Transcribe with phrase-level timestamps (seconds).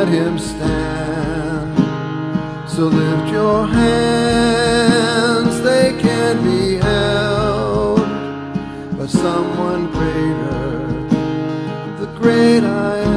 [0.00, 1.76] let him stand.
[2.66, 8.00] So lift your hands, they can be held
[8.96, 10.88] by someone greater,
[12.00, 13.09] the great I am.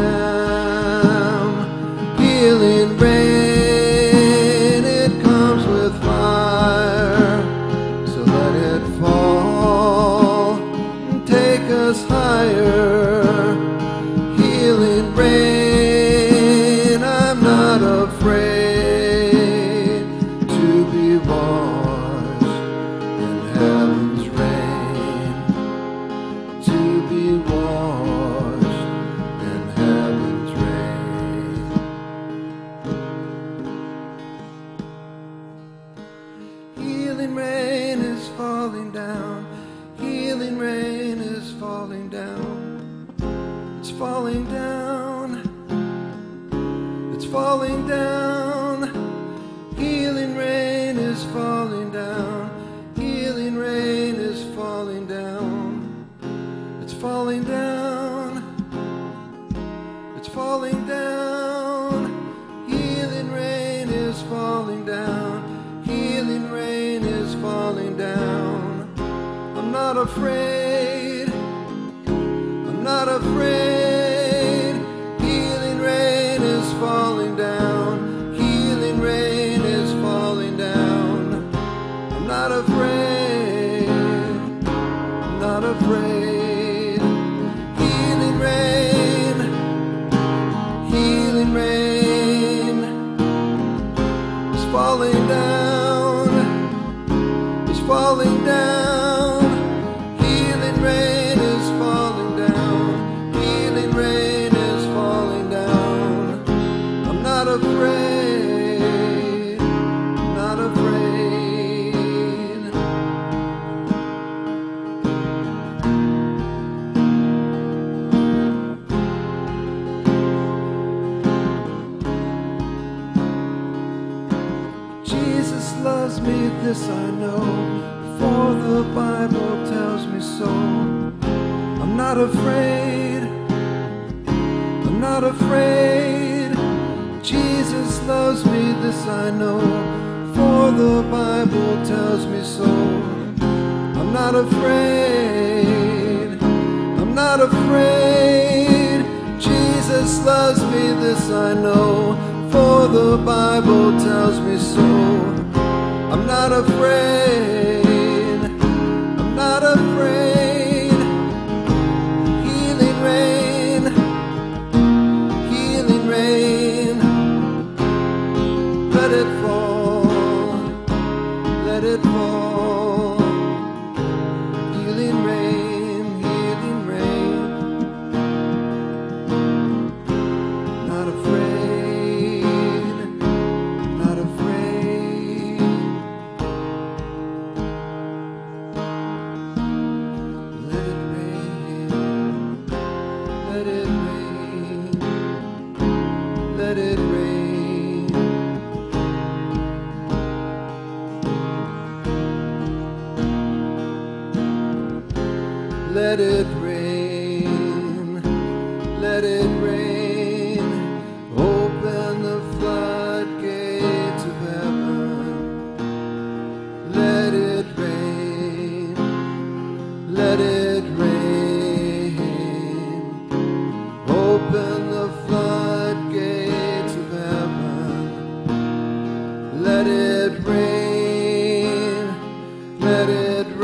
[232.84, 233.63] Let it.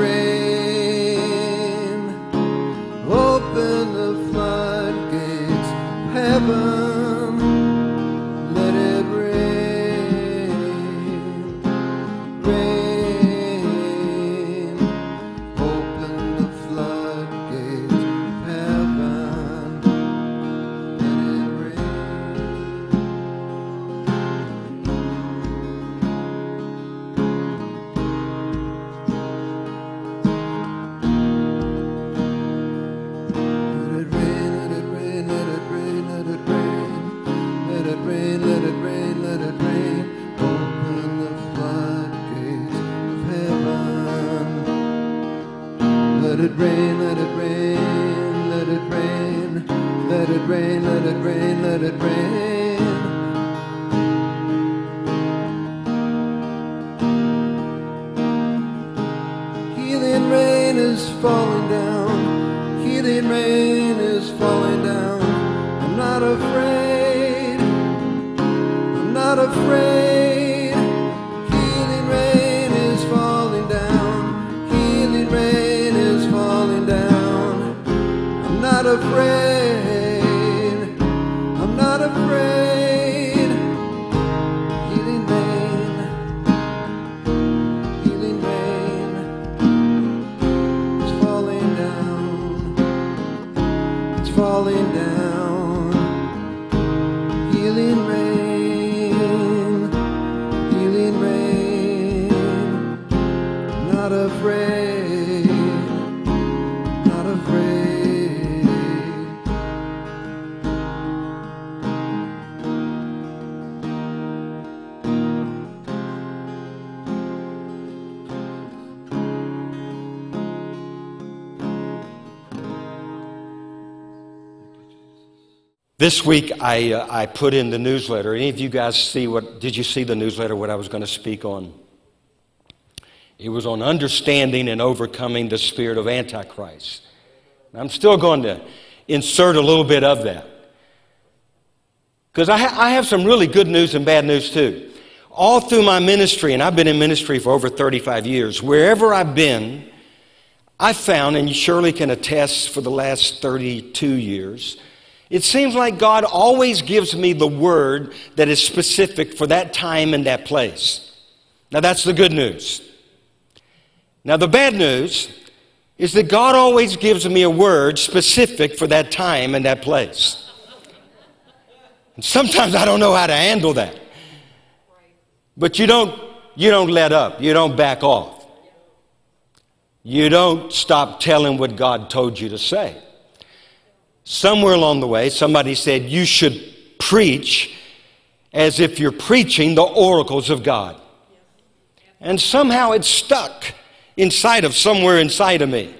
[126.00, 128.34] This week, I, uh, I put in the newsletter.
[128.34, 129.60] Any of you guys see what?
[129.60, 130.56] Did you see the newsletter?
[130.56, 131.74] What I was going to speak on?
[133.38, 137.02] It was on understanding and overcoming the spirit of Antichrist.
[137.74, 138.62] I'm still going to
[139.10, 140.48] insert a little bit of that
[142.32, 144.94] because I, ha- I have some really good news and bad news too.
[145.30, 149.36] All through my ministry, and I've been in ministry for over 35 years, wherever I've
[149.36, 149.92] been,
[150.80, 154.80] I found, and you surely can attest for the last 32 years,
[155.30, 160.14] it seems like God always gives me the word that is specific for that time
[160.14, 161.16] and that place.
[161.72, 162.82] Now, that's the good news.
[164.24, 165.30] Now, the bad news
[166.00, 170.52] is that God always gives me a word specific for that time and that place.
[172.16, 174.00] And sometimes I don't know how to handle that.
[175.56, 176.20] But you don't,
[176.56, 178.46] you don't let up, you don't back off.
[180.04, 183.00] You don't stop telling what God told you to say.
[184.32, 186.62] Somewhere along the way, somebody said you should
[187.00, 187.76] preach
[188.54, 191.02] as if you're preaching the oracles of God.
[192.22, 193.74] And somehow it stuck
[194.18, 195.96] inside of somewhere inside of me.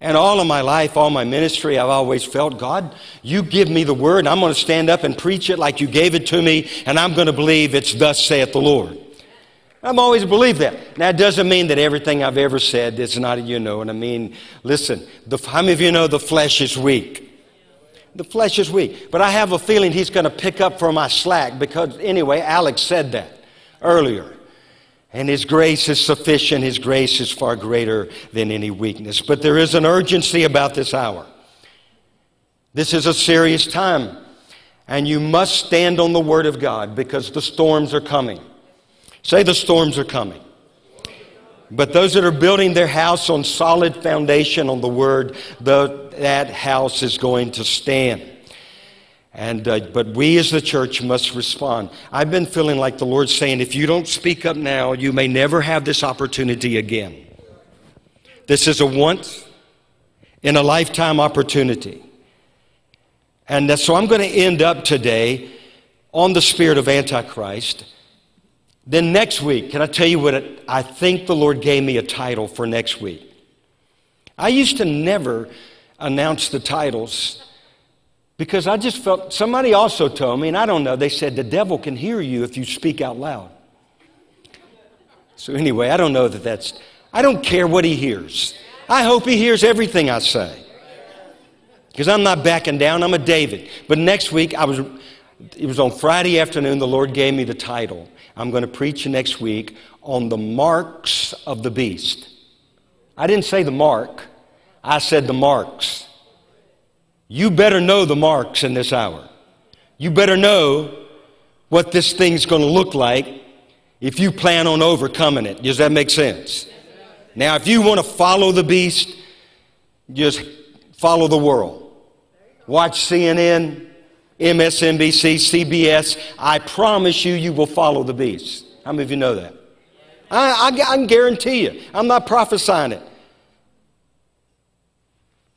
[0.00, 3.84] And all of my life, all my ministry, I've always felt, God, you give me
[3.84, 6.42] the word, I'm going to stand up and preach it like you gave it to
[6.42, 8.98] me, and I'm going to believe it's thus saith the Lord.
[9.84, 10.98] I've always believed that.
[10.98, 13.94] Now, it doesn't mean that everything I've ever said is not, you know, and I
[13.94, 14.34] mean,
[14.64, 17.22] listen, the, how many of you know the flesh is weak?
[18.16, 19.10] The flesh is weak.
[19.10, 22.40] But I have a feeling he's going to pick up for my slack because, anyway,
[22.40, 23.44] Alex said that
[23.82, 24.36] earlier.
[25.12, 26.64] And His grace is sufficient.
[26.64, 29.20] His grace is far greater than any weakness.
[29.20, 31.26] But there is an urgency about this hour.
[32.74, 34.16] This is a serious time.
[34.88, 38.40] And you must stand on the Word of God because the storms are coming.
[39.22, 40.40] Say the storms are coming.
[41.70, 46.50] But those that are building their house on solid foundation on the Word, the, that
[46.50, 48.22] house is going to stand.
[49.34, 51.90] And, uh, but we as the church must respond.
[52.10, 55.28] I've been feeling like the Lord's saying, if you don't speak up now, you may
[55.28, 57.26] never have this opportunity again.
[58.46, 59.44] This is a once
[60.42, 62.02] in a lifetime opportunity.
[63.48, 65.50] And so I'm going to end up today
[66.12, 67.84] on the spirit of Antichrist.
[68.86, 71.96] Then next week, can I tell you what it, I think the Lord gave me
[71.96, 73.22] a title for next week?
[74.38, 75.48] I used to never
[75.98, 77.42] announce the titles
[78.36, 81.44] because I just felt somebody also told me, and I don't know, they said the
[81.44, 83.50] devil can hear you if you speak out loud.
[85.36, 86.74] So, anyway, I don't know that that's,
[87.12, 88.54] I don't care what he hears.
[88.88, 90.62] I hope he hears everything I say.
[91.90, 93.68] Because I'm not backing down, I'm a David.
[93.88, 94.80] But next week, I was,
[95.56, 98.08] it was on Friday afternoon, the Lord gave me the title.
[98.36, 102.28] I'm going to preach next week on the marks of the beast.
[103.16, 104.22] I didn't say the mark,
[104.84, 106.06] I said the marks.
[107.28, 109.28] You better know the marks in this hour.
[109.98, 111.06] You better know
[111.70, 113.26] what this thing's going to look like
[114.00, 115.62] if you plan on overcoming it.
[115.62, 116.66] Does that make sense?
[117.34, 119.16] Now, if you want to follow the beast,
[120.12, 120.42] just
[120.96, 121.94] follow the world.
[122.66, 123.90] Watch CNN,
[124.38, 126.18] MSNBC, CBS.
[126.38, 128.64] I promise you, you will follow the beast.
[128.84, 129.54] How many of you know that?
[130.30, 131.82] I, I, I can guarantee you.
[131.94, 133.02] I'm not prophesying it.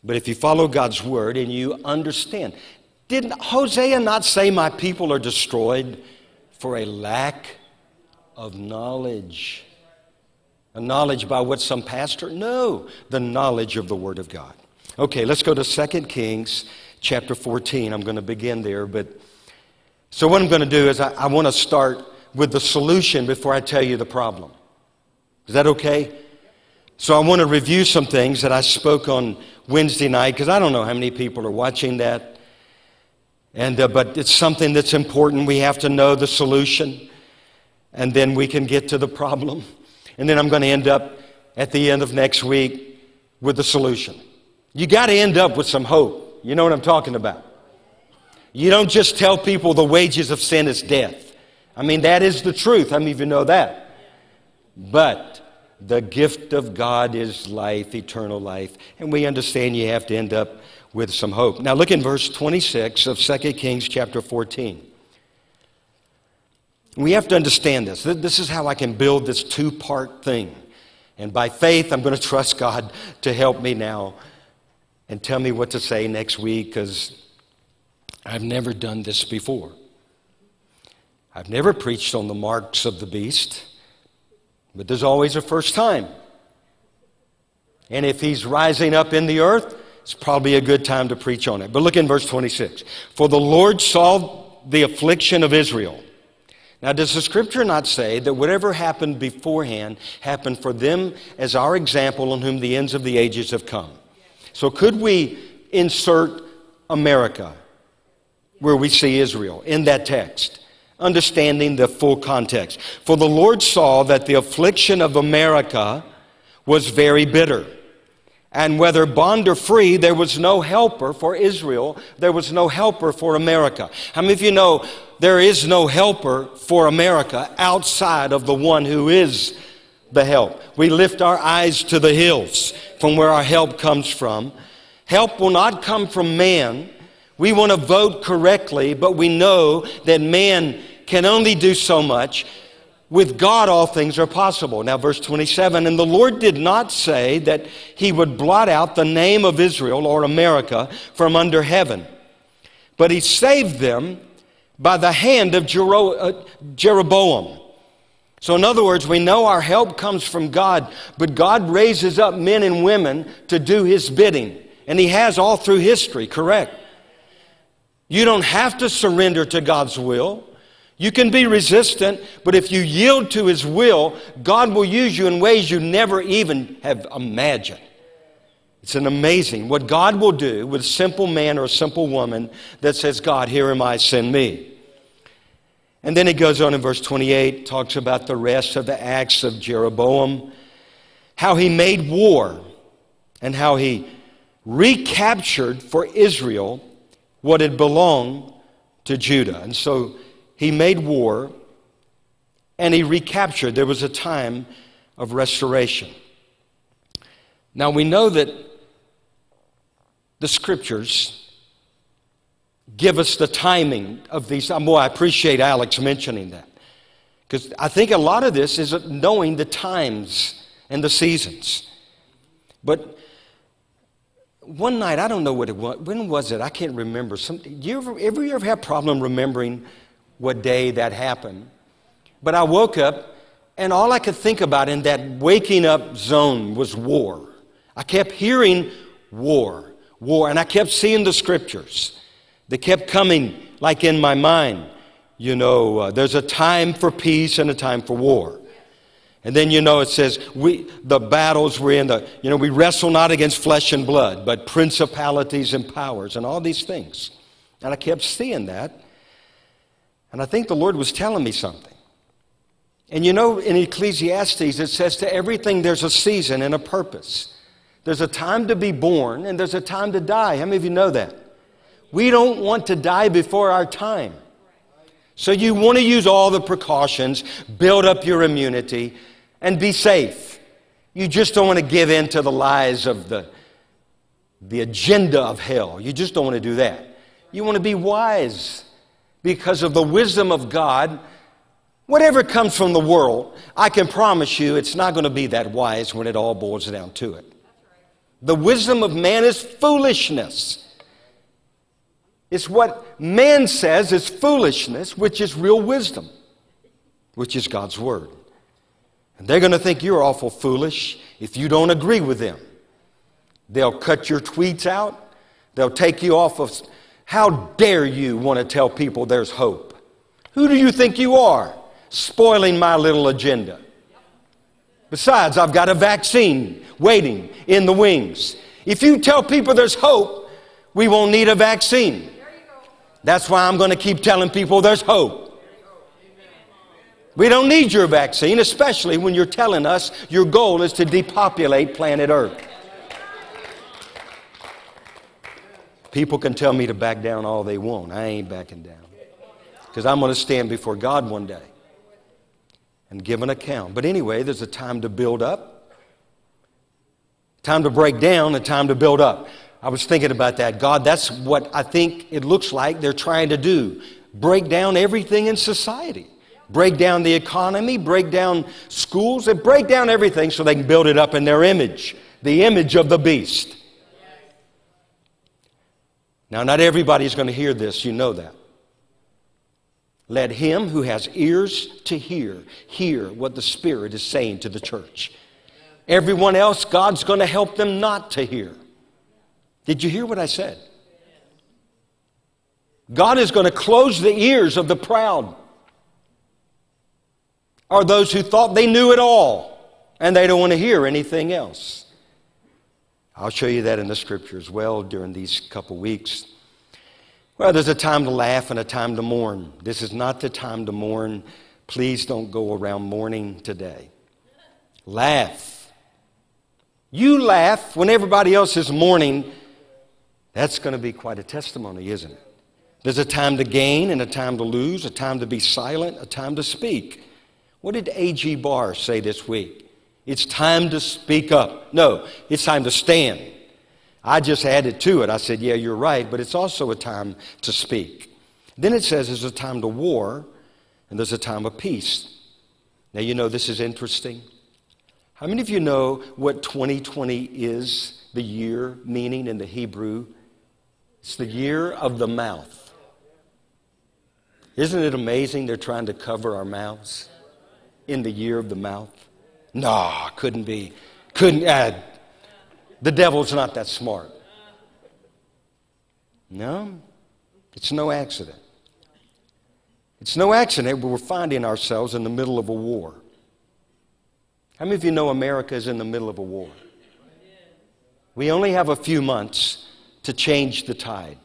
[0.03, 2.53] But if you follow God's word and you understand,
[3.07, 6.01] didn't Hosea not say, My people are destroyed
[6.51, 7.57] for a lack
[8.38, 9.65] of knowledge?
[10.75, 12.29] A knowledge by what some pastor?
[12.29, 14.53] No, the knowledge of the Word of God.
[14.98, 16.65] Okay, let's go to 2 Kings
[17.01, 17.94] chapter 14.
[17.94, 19.08] I'm going to begin there, but
[20.12, 22.03] so what I'm going to do is I, I want to start
[22.34, 24.51] with the solution before I tell you the problem.
[25.48, 26.15] Is that okay?
[26.98, 29.38] So I want to review some things that I spoke on
[29.68, 32.38] Wednesday night because I don't know how many people are watching that.
[33.53, 35.48] And, uh, but it's something that's important.
[35.48, 37.10] We have to know the solution,
[37.94, 39.63] and then we can get to the problem.
[40.18, 41.18] And then I'm going to end up
[41.56, 43.00] at the end of next week
[43.41, 44.20] with the solution.
[44.74, 46.28] You got to end up with some hope.
[46.43, 47.46] You know what I'm talking about.
[48.53, 51.36] You don't just tell people the wages of sin is death.
[51.75, 52.91] I mean, that is the truth.
[52.91, 53.96] Many of you know that?
[54.75, 55.41] But
[55.79, 58.75] the gift of God is life, eternal life.
[59.00, 60.62] And we understand you have to end up
[60.93, 61.60] with some hope.
[61.60, 64.86] Now look in verse 26 of 2 Kings chapter 14.
[66.98, 68.03] We have to understand this.
[68.03, 70.53] This is how I can build this two part thing.
[71.17, 72.91] And by faith, I'm going to trust God
[73.22, 74.15] to help me now
[75.09, 77.19] and tell me what to say next week because
[78.25, 79.71] I've never done this before.
[81.33, 83.65] I've never preached on the marks of the beast.
[84.75, 86.07] But there's always a first time.
[87.89, 91.47] And if he's rising up in the earth, it's probably a good time to preach
[91.47, 91.73] on it.
[91.73, 92.83] But look in verse 26.
[93.15, 96.03] For the Lord saw the affliction of Israel.
[96.81, 101.75] Now, does the scripture not say that whatever happened beforehand happened for them as our
[101.75, 103.99] example on whom the ends of the ages have come?
[104.59, 105.39] So, could we
[105.71, 106.43] insert
[106.89, 107.53] America
[108.59, 110.59] where we see Israel in that text?
[111.01, 112.77] understanding the full context.
[113.05, 116.03] For the Lord saw that the affliction of America
[116.65, 117.65] was very bitter.
[118.51, 121.97] And whether bond or free, there was no helper for Israel.
[122.17, 123.89] There was no helper for America.
[124.11, 124.85] How many of you know
[125.19, 129.57] there is no helper for America outside of the one who is
[130.11, 130.61] the help?
[130.77, 134.51] We lift our eyes to the hills from where our help comes from.
[135.05, 136.89] Help will not come from man.
[137.37, 142.45] We want to vote correctly, but we know that man can only do so much.
[143.09, 144.83] With God, all things are possible.
[144.83, 149.05] Now, verse 27 And the Lord did not say that he would blot out the
[149.05, 152.05] name of Israel or America from under heaven,
[152.97, 154.19] but he saved them
[154.77, 156.33] by the hand of uh,
[156.75, 157.58] Jeroboam.
[158.39, 162.36] So, in other words, we know our help comes from God, but God raises up
[162.36, 164.63] men and women to do his bidding.
[164.88, 166.74] And he has all through history, correct?
[168.08, 170.43] You don't have to surrender to God's will.
[170.98, 175.27] You can be resistant, but if you yield to His will, God will use you
[175.27, 177.79] in ways you never even have imagined.
[178.84, 182.50] It's an amazing what God will do with a simple man or a simple woman
[182.81, 184.68] that says, God, here am I, send me.
[186.03, 189.44] And then he goes on in verse 28, talks about the rest of the acts
[189.44, 190.51] of Jeroboam,
[191.36, 192.62] how he made war,
[193.41, 194.08] and how he
[194.65, 196.84] recaptured for Israel
[197.41, 198.53] what had belonged
[199.06, 199.62] to Judah.
[199.62, 200.15] And so
[200.56, 201.51] he made war
[202.77, 203.75] and he recaptured.
[203.75, 204.65] There was a time
[205.18, 206.10] of restoration.
[207.74, 208.50] Now we know that
[210.39, 211.49] the scriptures
[212.98, 214.69] give us the timing of these.
[214.72, 216.67] Uh, boy, I appreciate Alex mentioning that.
[217.48, 221.89] Because I think a lot of this is knowing the times and the seasons.
[222.84, 223.17] But
[224.62, 225.98] one night, I don't know what it was.
[225.98, 226.62] When was it?
[226.62, 227.38] I can't remember.
[227.38, 229.84] Some, you ever, ever, you ever have problem remembering
[230.38, 231.69] what day that happened?
[232.43, 233.36] But I woke up,
[233.77, 237.50] and all I could think about in that waking up zone was war.
[237.96, 238.91] I kept hearing
[239.31, 242.18] war, war, and I kept seeing the scriptures.
[242.69, 244.89] They kept coming like in my mind.
[245.38, 248.59] You know, uh, there's a time for peace and a time for war.
[249.43, 252.69] And then you know it says we the battles we're in the you know we
[252.69, 257.31] wrestle not against flesh and blood but principalities and powers and all these things.
[257.81, 258.91] And I kept seeing that.
[260.31, 261.93] And I think the Lord was telling me something.
[263.09, 267.55] And you know in Ecclesiastes it says to everything there's a season and a purpose.
[268.03, 270.57] There's a time to be born and there's a time to die.
[270.57, 271.49] How many of you know that?
[272.11, 274.33] We don't want to die before our time.
[275.35, 277.43] So you want to use all the precautions,
[277.77, 279.15] build up your immunity,
[279.61, 280.59] and be safe.
[281.13, 283.49] You just don't want to give in to the lies of the,
[284.61, 285.99] the agenda of hell.
[285.99, 287.17] You just don't want to do that.
[287.51, 288.83] You want to be wise
[289.41, 291.19] because of the wisdom of God.
[292.05, 295.71] Whatever comes from the world, I can promise you it's not going to be that
[295.71, 297.45] wise when it all boils down to it.
[298.41, 300.85] The wisdom of man is foolishness.
[302.51, 306.29] It's what man says is foolishness, which is real wisdom,
[307.36, 308.29] which is God's word.
[309.38, 312.58] And they're going to think you're awful foolish if you don't agree with them.
[313.70, 315.34] They'll cut your tweets out.
[315.75, 316.72] They'll take you off of.
[317.25, 319.96] How dare you want to tell people there's hope?
[320.53, 321.74] Who do you think you are,
[322.09, 323.79] spoiling my little agenda?
[325.12, 328.55] Besides, I've got a vaccine waiting in the wings.
[328.85, 330.50] If you tell people there's hope,
[330.94, 332.31] we won't need a vaccine.
[333.24, 335.50] That's why I'm going to keep telling people there's hope.
[337.36, 341.94] We don't need your vaccine, especially when you're telling us your goal is to depopulate
[341.94, 342.68] planet Earth.
[346.12, 348.12] People can tell me to back down all they want.
[348.12, 349.05] I ain't backing down.
[349.86, 351.62] Because I'm going to stand before God one day
[353.10, 353.94] and give an account.
[353.94, 355.94] But anyway, there's a time to build up,
[357.64, 359.48] time to break down, and time to build up.
[359.81, 360.79] I was thinking about that.
[360.79, 364.01] God, that's what I think it looks like they're trying to do
[364.33, 366.27] break down everything in society.
[366.70, 371.07] Break down the economy, break down schools, and break down everything so they can build
[371.07, 373.75] it up in their image, the image of the beast.
[376.51, 378.53] Now, not everybody's going to hear this, you know that.
[380.27, 384.79] Let him who has ears to hear, hear what the Spirit is saying to the
[384.79, 385.31] church.
[386.07, 388.75] Everyone else, God's going to help them not to hear.
[389.89, 390.77] Did you hear what I said?
[393.11, 395.55] God is going to close the ears of the proud
[397.89, 401.51] or those who thought they knew it all and they don't want to hear anything
[401.51, 402.05] else.
[403.35, 406.45] I'll show you that in the scripture as well during these couple weeks.
[407.57, 409.73] Well, there's a time to laugh and a time to mourn.
[409.81, 411.41] This is not the time to mourn.
[411.87, 414.11] Please don't go around mourning today.
[415.07, 415.91] Laugh.
[417.09, 419.51] You laugh when everybody else is mourning
[420.59, 422.39] that's going to be quite a testimony, isn't it?
[423.03, 426.17] There's a time to gain and a time to lose, a time to be silent,
[426.19, 427.24] a time to speak.
[427.79, 428.57] What did A.G.
[428.57, 429.89] Barr say this week?
[430.25, 431.93] It's time to speak up.
[431.93, 433.39] No, it's time to stand.
[434.22, 435.29] I just added to it.
[435.29, 438.29] I said, Yeah, you're right, but it's also a time to speak.
[438.77, 440.45] Then it says there's a time to war
[441.09, 442.37] and there's a time of peace.
[443.13, 444.41] Now, you know, this is interesting.
[445.35, 450.27] How many of you know what 2020 is, the year meaning in the Hebrew?
[451.20, 452.94] It's the year of the mouth.
[454.75, 457.27] Isn't it amazing they're trying to cover our mouths
[458.08, 459.10] in the year of the mouth?
[459.74, 460.94] No, couldn't be.
[461.34, 462.01] Couldn't add.
[463.01, 464.32] The devil's not that smart.
[466.50, 467.00] No,
[467.75, 468.58] it's no accident.
[470.22, 473.16] It's no accident we're finding ourselves in the middle of a war.
[474.77, 476.70] How many of you know America is in the middle of a war?
[478.36, 479.88] We only have a few months
[480.29, 481.39] to change the tide.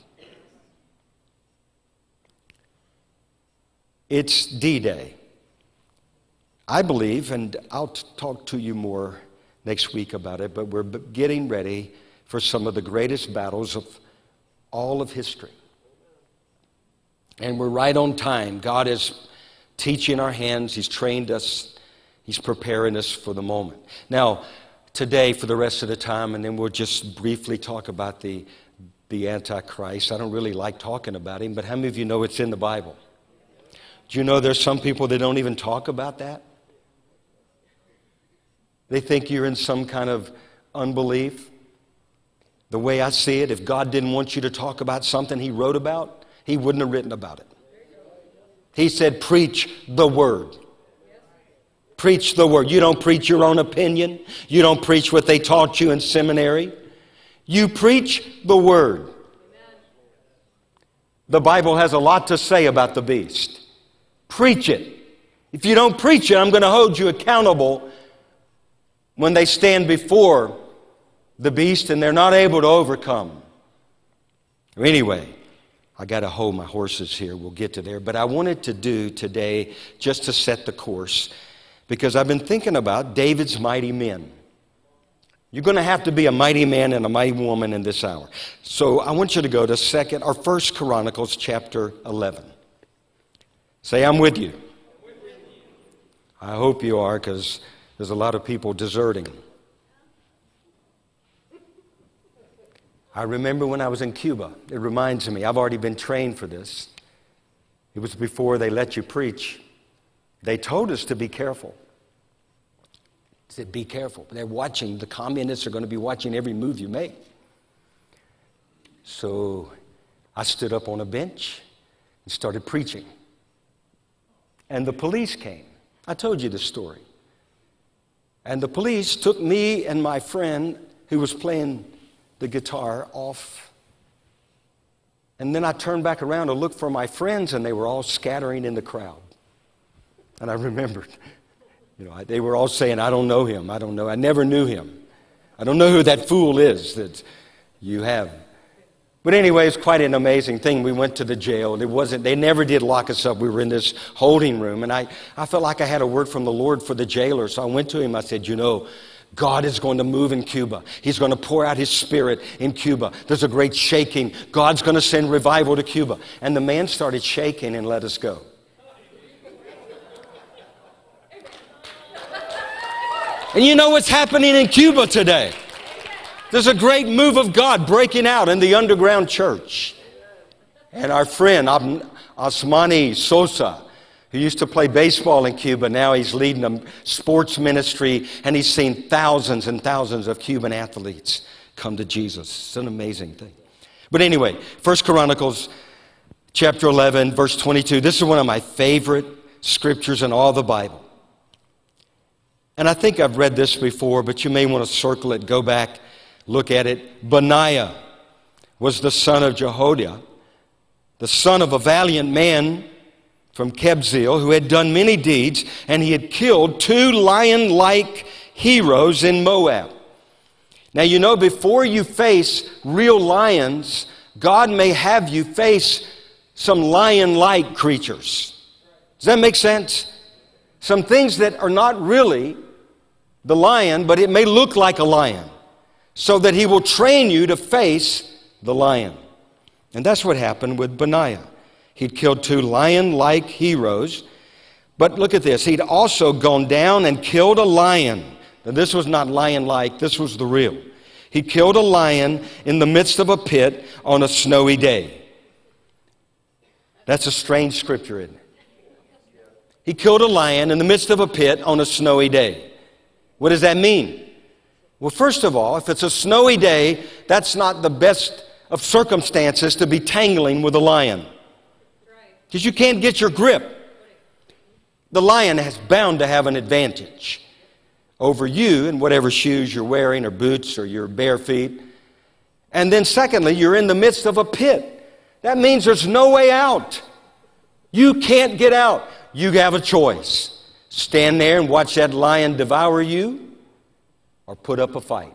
[4.10, 5.14] It's D Day.
[6.68, 9.22] I believe, and I'll talk to you more
[9.64, 11.94] next week about it, but we're getting ready
[12.26, 13.86] for some of the greatest battles of
[14.70, 15.52] all of history.
[17.40, 18.60] And we're right on time.
[18.60, 19.28] God is
[19.78, 21.78] teaching our hands, He's trained us,
[22.24, 23.80] He's preparing us for the moment.
[24.10, 24.44] Now,
[24.92, 28.44] today, for the rest of the time, and then we'll just briefly talk about the
[29.08, 30.12] the Antichrist.
[30.12, 32.50] I don't really like talking about him, but how many of you know it's in
[32.50, 32.96] the Bible?
[34.08, 36.42] Do you know there's some people that don't even talk about that?
[38.88, 40.30] They think you're in some kind of
[40.74, 41.50] unbelief.
[42.70, 45.50] the way I see it, if God didn't want you to talk about something He
[45.50, 47.46] wrote about, He wouldn't have written about it.
[48.74, 50.56] He said, Preach the word.
[51.96, 52.70] Preach the word.
[52.70, 54.18] You don't preach your own opinion.
[54.48, 56.72] You don't preach what they taught you in seminary.
[57.46, 59.10] You preach the word.
[61.28, 63.60] The Bible has a lot to say about the beast.
[64.28, 64.98] Preach it.
[65.52, 67.90] If you don't preach it, I'm going to hold you accountable
[69.14, 70.58] when they stand before
[71.38, 73.42] the beast and they're not able to overcome.
[74.76, 75.28] Anyway,
[75.98, 77.36] I got to hold my horses here.
[77.36, 78.00] We'll get to there.
[78.00, 81.32] But I wanted to do today just to set the course
[81.86, 84.30] because I've been thinking about David's mighty men.
[85.54, 88.02] You're going to have to be a mighty man and a mighty woman in this
[88.02, 88.28] hour.
[88.64, 92.42] So I want you to go to second or first Chronicles chapter 11.
[93.82, 94.52] Say, I'm with you.
[96.40, 97.60] I hope you are because
[97.96, 99.28] there's a lot of people deserting.
[103.14, 104.54] I remember when I was in Cuba.
[104.72, 106.88] It reminds me, I've already been trained for this.
[107.94, 109.60] It was before they let you preach.
[110.42, 111.76] They told us to be careful.
[113.54, 114.26] Said, Be careful.
[114.32, 114.98] They're watching.
[114.98, 117.12] The communists are going to be watching every move you make.
[119.04, 119.70] So
[120.34, 121.62] I stood up on a bench
[122.24, 123.04] and started preaching.
[124.68, 125.66] And the police came.
[126.08, 126.98] I told you this story.
[128.44, 131.84] And the police took me and my friend who was playing
[132.40, 133.72] the guitar off.
[135.38, 138.02] And then I turned back around to look for my friends, and they were all
[138.02, 139.22] scattering in the crowd.
[140.40, 141.16] And I remembered,
[141.98, 143.70] you know, they were all saying, I don't know him.
[143.70, 144.08] I don't know.
[144.08, 145.02] I never knew him.
[145.58, 147.22] I don't know who that fool is that
[147.80, 148.30] you have.
[149.22, 150.82] But anyway, it's quite an amazing thing.
[150.82, 151.72] We went to the jail.
[151.72, 153.38] and It wasn't, they never did lock us up.
[153.38, 154.82] We were in this holding room.
[154.82, 157.48] And I, I felt like I had a word from the Lord for the jailer.
[157.48, 158.14] So I went to him.
[158.14, 158.86] I said, You know,
[159.34, 160.82] God is going to move in Cuba.
[161.00, 163.12] He's going to pour out His Spirit in Cuba.
[163.26, 164.32] There's a great shaking.
[164.52, 166.18] God's going to send revival to Cuba.
[166.40, 168.42] And the man started shaking and let us go.
[173.54, 175.52] And you know what's happening in Cuba today?
[176.50, 179.94] There's a great move of God breaking out in the underground church.
[180.92, 181.68] And our friend
[182.36, 183.80] Osmani Sosa,
[184.32, 185.88] who used to play baseball in Cuba.
[185.88, 191.46] Now he's leading a sports ministry, and he's seen thousands and thousands of Cuban athletes
[191.76, 192.48] come to Jesus.
[192.48, 193.52] It's an amazing thing.
[194.10, 195.68] But anyway, First Chronicles
[196.52, 198.00] chapter 11, verse 22.
[198.00, 199.26] This is one of my favorite
[199.60, 201.03] scriptures in all the Bible.
[202.76, 205.62] And I think I've read this before, but you may want to circle it, go
[205.62, 206.00] back,
[206.46, 207.28] look at it.
[207.28, 207.94] Benaiah
[208.78, 210.20] was the son of Jehoiada,
[211.18, 212.84] the son of a valiant man
[213.52, 219.22] from Kabzeel who had done many deeds, and he had killed two lion like heroes
[219.22, 219.90] in Moab.
[220.92, 224.06] Now, you know, before you face real lions,
[224.38, 226.06] God may have you face
[226.54, 228.50] some lion like creatures.
[229.18, 230.10] Does that make sense?
[230.80, 232.56] Some things that are not really
[233.44, 235.48] the lion, but it may look like a lion,
[236.14, 239.14] so that he will train you to face the lion.
[239.94, 241.46] And that's what happened with Benaiah.
[241.94, 244.24] He'd killed two lion like heroes.
[244.98, 245.64] But look at this.
[245.64, 248.36] He'd also gone down and killed a lion.
[248.64, 250.76] Now, this was not lion like, this was the real.
[251.30, 255.22] He killed a lion in the midst of a pit on a snowy day.
[257.06, 258.40] That's a strange scripture, isn't it?
[259.84, 262.72] He killed a lion in the midst of a pit on a snowy day.
[263.38, 264.30] What does that mean?
[265.00, 269.76] Well, first of all, if it's a snowy day, that's not the best of circumstances
[269.76, 271.26] to be tangling with a lion
[272.46, 273.70] because you can't get your grip.
[275.12, 277.42] The lion has bound to have an advantage
[278.20, 281.82] over you in whatever shoes you're wearing, or boots, or your bare feet.
[282.72, 284.90] And then, secondly, you're in the midst of a pit.
[285.42, 287.02] That means there's no way out.
[287.90, 289.08] You can't get out.
[289.32, 290.53] You have a choice
[290.94, 293.56] stand there and watch that lion devour you,
[294.46, 295.34] or put up a fight.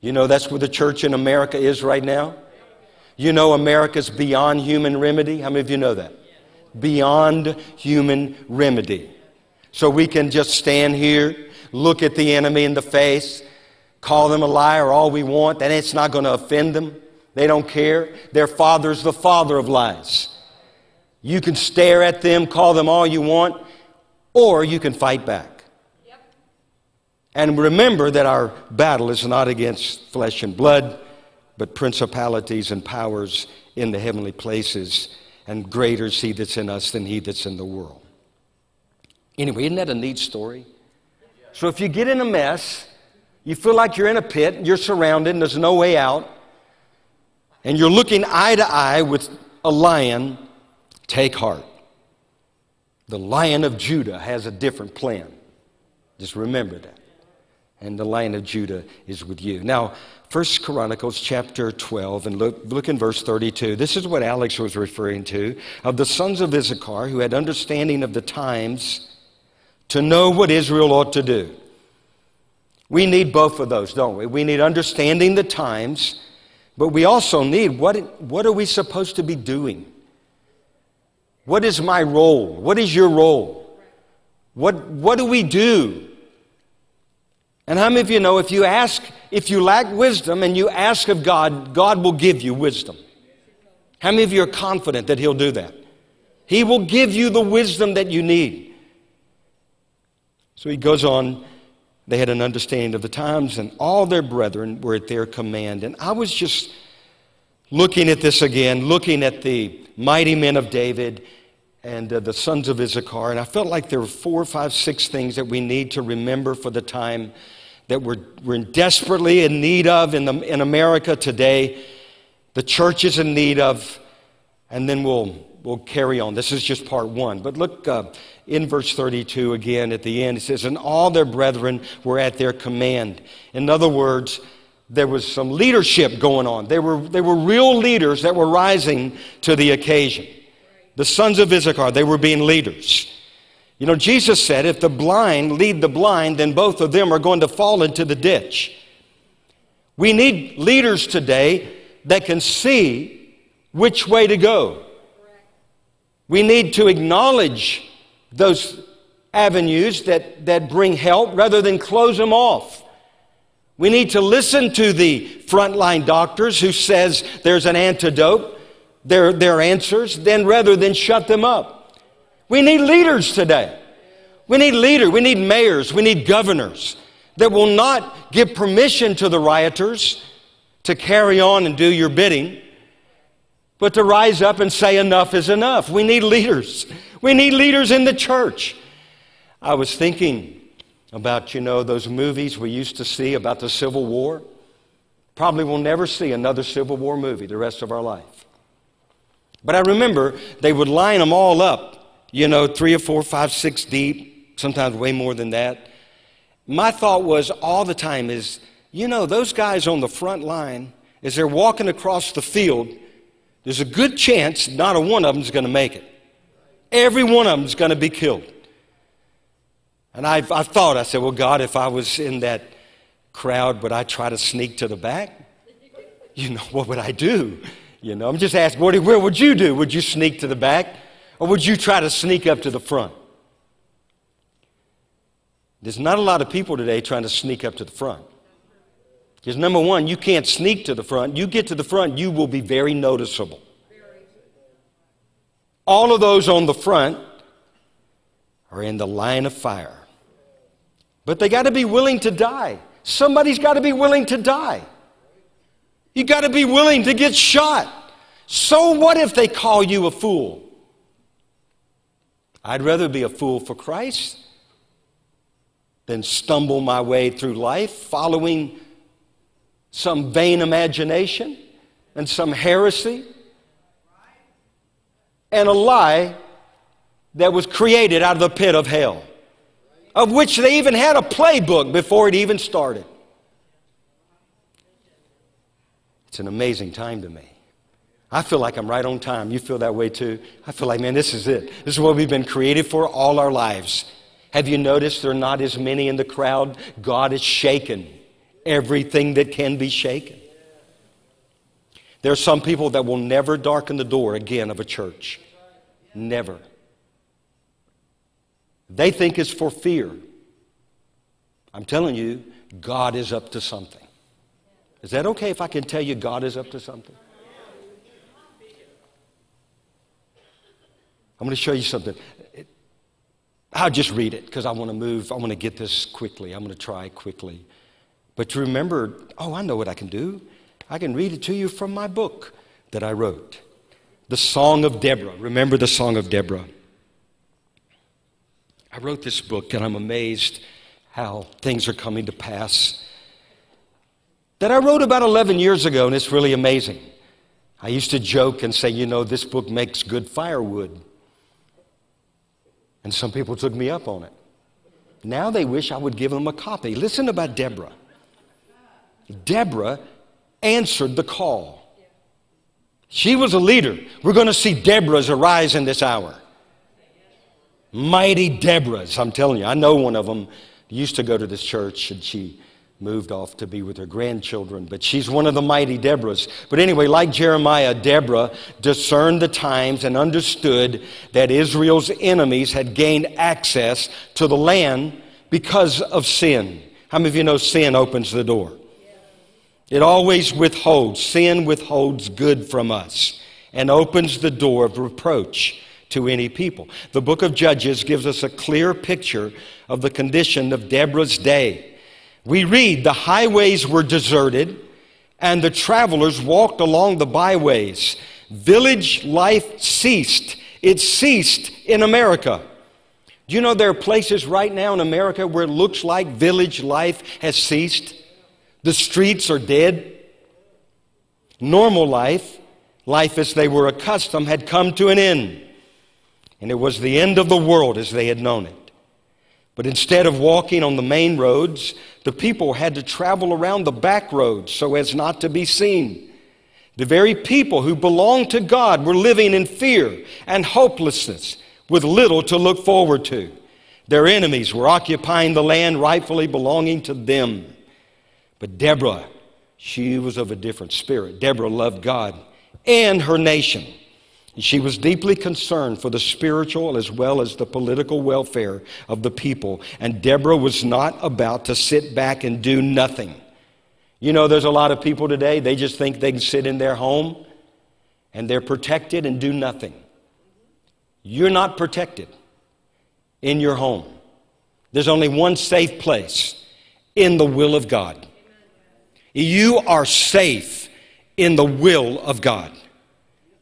[0.00, 2.34] You know, that's where the church in America is right now.
[3.16, 5.40] You know America's beyond human remedy?
[5.40, 6.14] How many of you know that?
[6.78, 9.10] Beyond human remedy.
[9.72, 13.42] So we can just stand here, look at the enemy in the face,
[14.00, 16.96] call them a liar all we want, and it's not going to offend them.
[17.34, 18.14] They don't care.
[18.32, 20.28] Their father's the father of lies.
[21.22, 23.62] You can stare at them, call them all you want,
[24.32, 25.64] or you can fight back.
[27.34, 30.98] And remember that our battle is not against flesh and blood
[31.60, 35.14] but principalities and powers in the heavenly places,
[35.46, 38.00] and greater is he that's in us than he that's in the world.
[39.36, 40.64] Anyway, isn't that a neat story?
[41.52, 42.88] So if you get in a mess,
[43.44, 46.30] you feel like you're in a pit, you're surrounded, and there's no way out,
[47.62, 49.28] and you're looking eye to eye with
[49.62, 50.38] a lion,
[51.06, 51.64] take heart.
[53.10, 55.26] The lion of Judah has a different plan.
[56.20, 56.96] Just remember that.
[57.80, 59.64] And the lion of Judah is with you.
[59.64, 59.94] Now,
[60.28, 63.74] First Chronicles chapter 12, and look, look in verse 32.
[63.74, 68.04] This is what Alex was referring to of the sons of Issachar who had understanding
[68.04, 69.16] of the times
[69.88, 71.52] to know what Israel ought to do.
[72.88, 74.26] We need both of those, don't we?
[74.26, 76.20] We need understanding the times,
[76.78, 79.89] but we also need what, what are we supposed to be doing?
[81.44, 82.54] What is my role?
[82.54, 83.78] What is your role?
[84.54, 86.08] What, what do we do?
[87.66, 90.68] And how many of you know if you ask, if you lack wisdom and you
[90.68, 92.96] ask of God, God will give you wisdom?
[94.00, 95.74] How many of you are confident that He'll do that?
[96.46, 98.74] He will give you the wisdom that you need.
[100.56, 101.44] So he goes on,
[102.08, 105.84] they had an understanding of the times, and all their brethren were at their command.
[105.84, 106.70] And I was just
[107.70, 111.22] looking at this again, looking at the mighty men of David
[111.82, 115.08] and uh, the sons of Issachar, and I felt like there were four, five, six
[115.08, 117.32] things that we need to remember for the time
[117.88, 121.84] that we're, we're desperately in need of in, the, in America today,
[122.54, 123.98] the church is in need of,
[124.70, 126.34] and then we'll, we'll carry on.
[126.34, 127.42] This is just part one.
[127.42, 128.12] But look uh,
[128.46, 130.38] in verse 32 again at the end.
[130.38, 133.20] It says, And all their brethren were at their command.
[133.52, 134.40] In other words,
[134.90, 136.66] there was some leadership going on.
[136.66, 140.26] They were, they were real leaders that were rising to the occasion.
[140.96, 143.06] The sons of Issachar, they were being leaders.
[143.78, 147.20] You know, Jesus said, if the blind lead the blind, then both of them are
[147.20, 148.76] going to fall into the ditch.
[149.96, 151.76] We need leaders today
[152.06, 153.38] that can see
[153.70, 154.84] which way to go.
[156.26, 157.88] We need to acknowledge
[158.32, 158.80] those
[159.32, 162.82] avenues that, that bring help rather than close them off.
[163.80, 168.60] We need to listen to the frontline doctors who says there's an antidote,
[169.06, 171.96] their, their answers, then rather than shut them up.
[172.50, 173.80] We need leaders today.
[174.46, 175.08] We need leaders.
[175.08, 175.94] We need mayors.
[175.94, 176.98] We need governors
[177.38, 180.22] that will not give permission to the rioters
[180.82, 182.60] to carry on and do your bidding,
[183.78, 185.88] but to rise up and say enough is enough.
[185.88, 186.84] We need leaders.
[187.22, 188.76] We need leaders in the church.
[189.62, 190.59] I was thinking
[191.12, 194.42] about, you know, those movies we used to see about the Civil War.
[195.34, 198.44] Probably we'll never see another Civil War movie the rest of our life.
[199.64, 202.00] But I remember they would line them all up
[202.32, 205.88] you know, three or four, five, six deep, sometimes way more than that.
[206.66, 208.60] My thought was all the time is,
[208.92, 210.92] you know, those guys on the front line,
[211.22, 212.88] as they're walking across the field,
[213.64, 216.04] there's a good chance not a one of them is going to make it.
[216.92, 218.44] Every one of them is going to be killed.
[220.14, 222.62] And I've, I've thought, I said, well, God, if I was in that
[223.32, 225.36] crowd, would I try to sneak to the back?
[226.34, 227.60] You know, what would I do?
[228.00, 229.74] You know, I'm just asking, what, where would you do?
[229.74, 230.96] Would you sneak to the back?
[231.38, 233.12] Or would you try to sneak up to the front?
[235.82, 238.22] There's not a lot of people today trying to sneak up to the front.
[239.36, 241.36] Because number one, you can't sneak to the front.
[241.36, 243.60] You get to the front, you will be very noticeable.
[245.86, 247.18] All of those on the front
[248.70, 249.99] are in the line of fire.
[251.24, 252.78] But they got to be willing to die.
[253.02, 254.82] Somebody's got to be willing to die.
[256.14, 258.12] You got to be willing to get shot.
[258.46, 260.62] So what if they call you a fool?
[262.64, 264.38] I'd rather be a fool for Christ
[266.06, 268.80] than stumble my way through life following
[269.92, 271.56] some vain imagination
[272.14, 273.24] and some heresy
[275.52, 276.36] and a lie
[277.34, 279.22] that was created out of the pit of hell,
[280.14, 283.04] of which they even had a playbook before it even started.
[286.28, 287.50] It's an amazing time to me.
[288.30, 289.50] I feel like I'm right on time.
[289.50, 290.38] You feel that way too?
[290.66, 291.72] I feel like, man, this is it.
[291.84, 294.04] This is what we've been created for all our lives.
[294.52, 296.76] Have you noticed there are not as many in the crowd?
[297.00, 298.06] God has shaken
[298.64, 300.40] everything that can be shaken.
[302.22, 305.40] There are some people that will never darken the door again of a church.
[306.14, 306.58] Never.
[308.90, 310.10] They think it's for fear.
[311.72, 312.42] I'm telling you,
[312.80, 314.06] God is up to something.
[315.02, 317.14] Is that okay if I can tell you God is up to something?
[321.38, 322.14] I'm going to show you something.
[323.72, 325.32] I'll just read it because I want to move.
[325.32, 326.52] I want to get this quickly.
[326.52, 327.64] I'm going to try quickly.
[328.36, 330.42] But to remember, oh, I know what I can do.
[330.90, 332.52] I can read it to you from my book
[332.90, 333.60] that I wrote
[334.28, 335.36] The Song of Deborah.
[335.38, 336.64] Remember the Song of Deborah?
[338.92, 340.60] I wrote this book and I'm amazed
[341.12, 343.06] how things are coming to pass.
[344.58, 347.00] that I wrote about 11 years ago, and it's really amazing.
[347.82, 351.00] I used to joke and say, you know, this book makes good firewood.
[353.02, 354.32] And some people took me up on it.
[355.24, 356.94] Now they wish I would give them a copy.
[356.94, 357.92] Listen about Deborah.
[359.44, 359.98] Deborah
[360.62, 361.80] answered the call.
[363.08, 363.98] She was a leader.
[364.22, 366.39] We're going to see Deborahs arise in this hour.
[367.92, 369.64] Mighty Deborahs, I'm telling you.
[369.64, 370.48] I know one of them
[370.88, 372.60] used to go to this church and she
[373.00, 376.48] moved off to be with her grandchildren, but she's one of the mighty Deborahs.
[376.68, 383.26] But anyway, like Jeremiah, Deborah discerned the times and understood that Israel's enemies had gained
[383.38, 386.82] access to the land because of sin.
[387.08, 388.72] How many of you know sin opens the door?
[389.88, 393.40] It always withholds, sin withholds good from us
[393.72, 396.88] and opens the door of reproach to any people.
[397.12, 399.52] The book of Judges gives us a clear picture
[399.88, 401.98] of the condition of Deborah's day.
[402.44, 404.78] We read the highways were deserted
[405.38, 408.16] and the travelers walked along the byways.
[408.50, 410.56] Village life ceased.
[410.82, 412.62] It ceased in America.
[413.46, 416.82] Do you know there are places right now in America where it looks like village
[416.82, 418.14] life has ceased?
[418.82, 420.18] The streets are dead.
[421.60, 422.58] Normal life,
[423.06, 425.62] life as they were accustomed, had come to an end.
[426.60, 428.90] And it was the end of the world as they had known it.
[429.74, 431.94] But instead of walking on the main roads,
[432.24, 436.30] the people had to travel around the back roads so as not to be seen.
[436.96, 441.56] The very people who belonged to God were living in fear and hopelessness
[441.88, 443.50] with little to look forward to.
[444.06, 447.64] Their enemies were occupying the land rightfully belonging to them.
[448.58, 449.24] But Deborah,
[449.76, 451.40] she was of a different spirit.
[451.40, 452.34] Deborah loved God
[452.84, 453.86] and her nation.
[454.58, 459.30] She was deeply concerned for the spiritual as well as the political welfare of the
[459.30, 459.80] people.
[460.00, 463.40] And Deborah was not about to sit back and do nothing.
[464.18, 466.78] You know, there's a lot of people today, they just think they can sit in
[466.78, 467.46] their home
[468.34, 469.94] and they're protected and do nothing.
[471.22, 472.28] You're not protected
[473.42, 474.04] in your home.
[474.92, 476.54] There's only one safe place
[477.14, 478.26] in the will of God.
[479.32, 480.88] You are safe
[481.36, 482.72] in the will of God.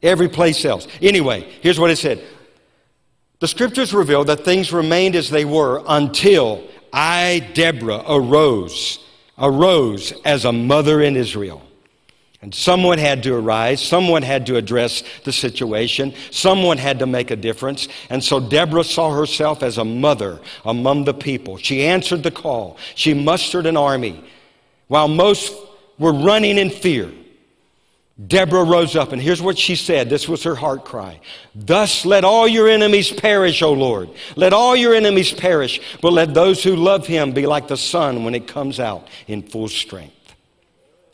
[0.02, 0.86] Every place else.
[1.02, 2.22] Anyway, here's what it said
[3.40, 9.04] The scriptures reveal that things remained as they were until I, Deborah, arose,
[9.38, 11.62] arose as a mother in Israel.
[12.40, 17.32] And someone had to arise, someone had to address the situation, someone had to make
[17.32, 17.88] a difference.
[18.10, 21.56] And so Deborah saw herself as a mother among the people.
[21.56, 24.22] She answered the call, she mustered an army.
[24.86, 25.52] While most
[25.98, 27.12] were running in fear,
[28.26, 30.10] Deborah rose up, and here's what she said.
[30.10, 31.20] This was her heart cry.
[31.54, 34.10] Thus let all your enemies perish, O Lord.
[34.34, 38.24] Let all your enemies perish, but let those who love him be like the sun
[38.24, 40.14] when it comes out in full strength.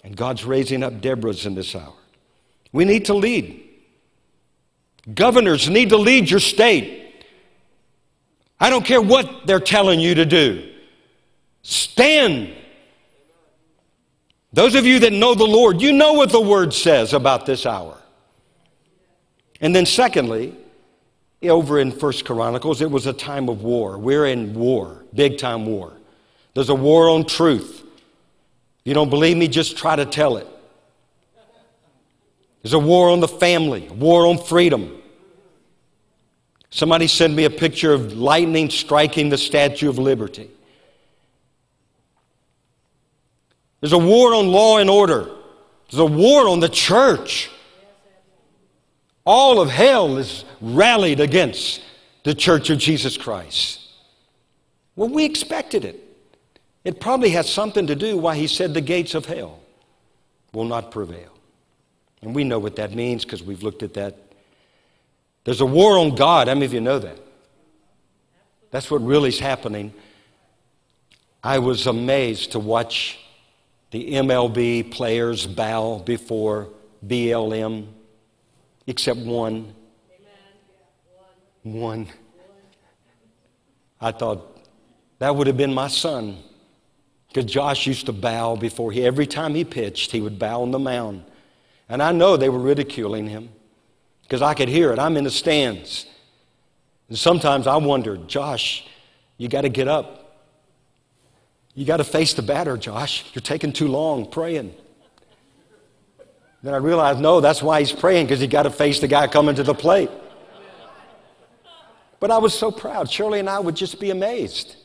[0.03, 1.93] And God's raising up Deborahs in this hour.
[2.73, 3.63] We need to lead.
[5.13, 7.27] Governors need to lead your state.
[8.59, 10.73] I don't care what they're telling you to do.
[11.63, 12.55] Stand
[14.55, 17.67] those of you that know the Lord, you know what the Word says about this
[17.67, 17.99] hour.
[19.61, 20.57] And then, secondly,
[21.43, 23.99] over in First Chronicles, it was a time of war.
[23.99, 25.93] We're in war, big time war.
[26.55, 27.83] There's a war on truth.
[27.83, 30.47] If you don't believe me, just try to tell it.
[32.63, 35.03] There's a war on the family, a war on freedom.
[36.71, 40.49] Somebody sent me a picture of lightning striking the Statue of Liberty.
[43.85, 45.29] There's a war on law and order.
[45.91, 47.51] There's a war on the church.
[49.27, 51.83] All of hell is rallied against
[52.23, 53.83] the church of Jesus Christ.
[54.97, 56.01] Well, we expected it.
[56.83, 59.61] It probably has something to do why he said the gates of hell
[60.55, 61.37] will not prevail.
[62.23, 64.17] And we know what that means because we've looked at that.
[65.45, 66.49] There's a war on God.
[66.49, 67.19] How many of you know that?
[68.71, 69.93] That's what really is happening.
[71.43, 73.19] I was amazed to watch
[73.95, 76.69] the MLB players bow before
[77.07, 77.87] BLM,
[78.89, 79.73] except one.
[81.63, 82.09] One.
[84.01, 84.67] I thought
[85.21, 86.39] that would have been my son.
[87.29, 90.73] Because Josh used to bow before he, every time he pitched, he would bow on
[90.73, 91.23] the mound.
[91.89, 93.49] And I know they were ridiculing him
[94.23, 94.99] because I could hear it.
[94.99, 96.07] I'm in the stands.
[97.09, 98.89] And sometimes I wondered, Josh,
[99.39, 100.24] you got to get up.
[101.75, 103.25] You got to face the batter, Josh.
[103.35, 104.75] You're taking too long praying.
[106.63, 109.27] Then I realized, no, that's why he's praying, because he got to face the guy
[109.27, 110.11] coming to the plate.
[112.21, 113.11] But I was so proud.
[113.11, 114.77] Shirley and I would just be amazed.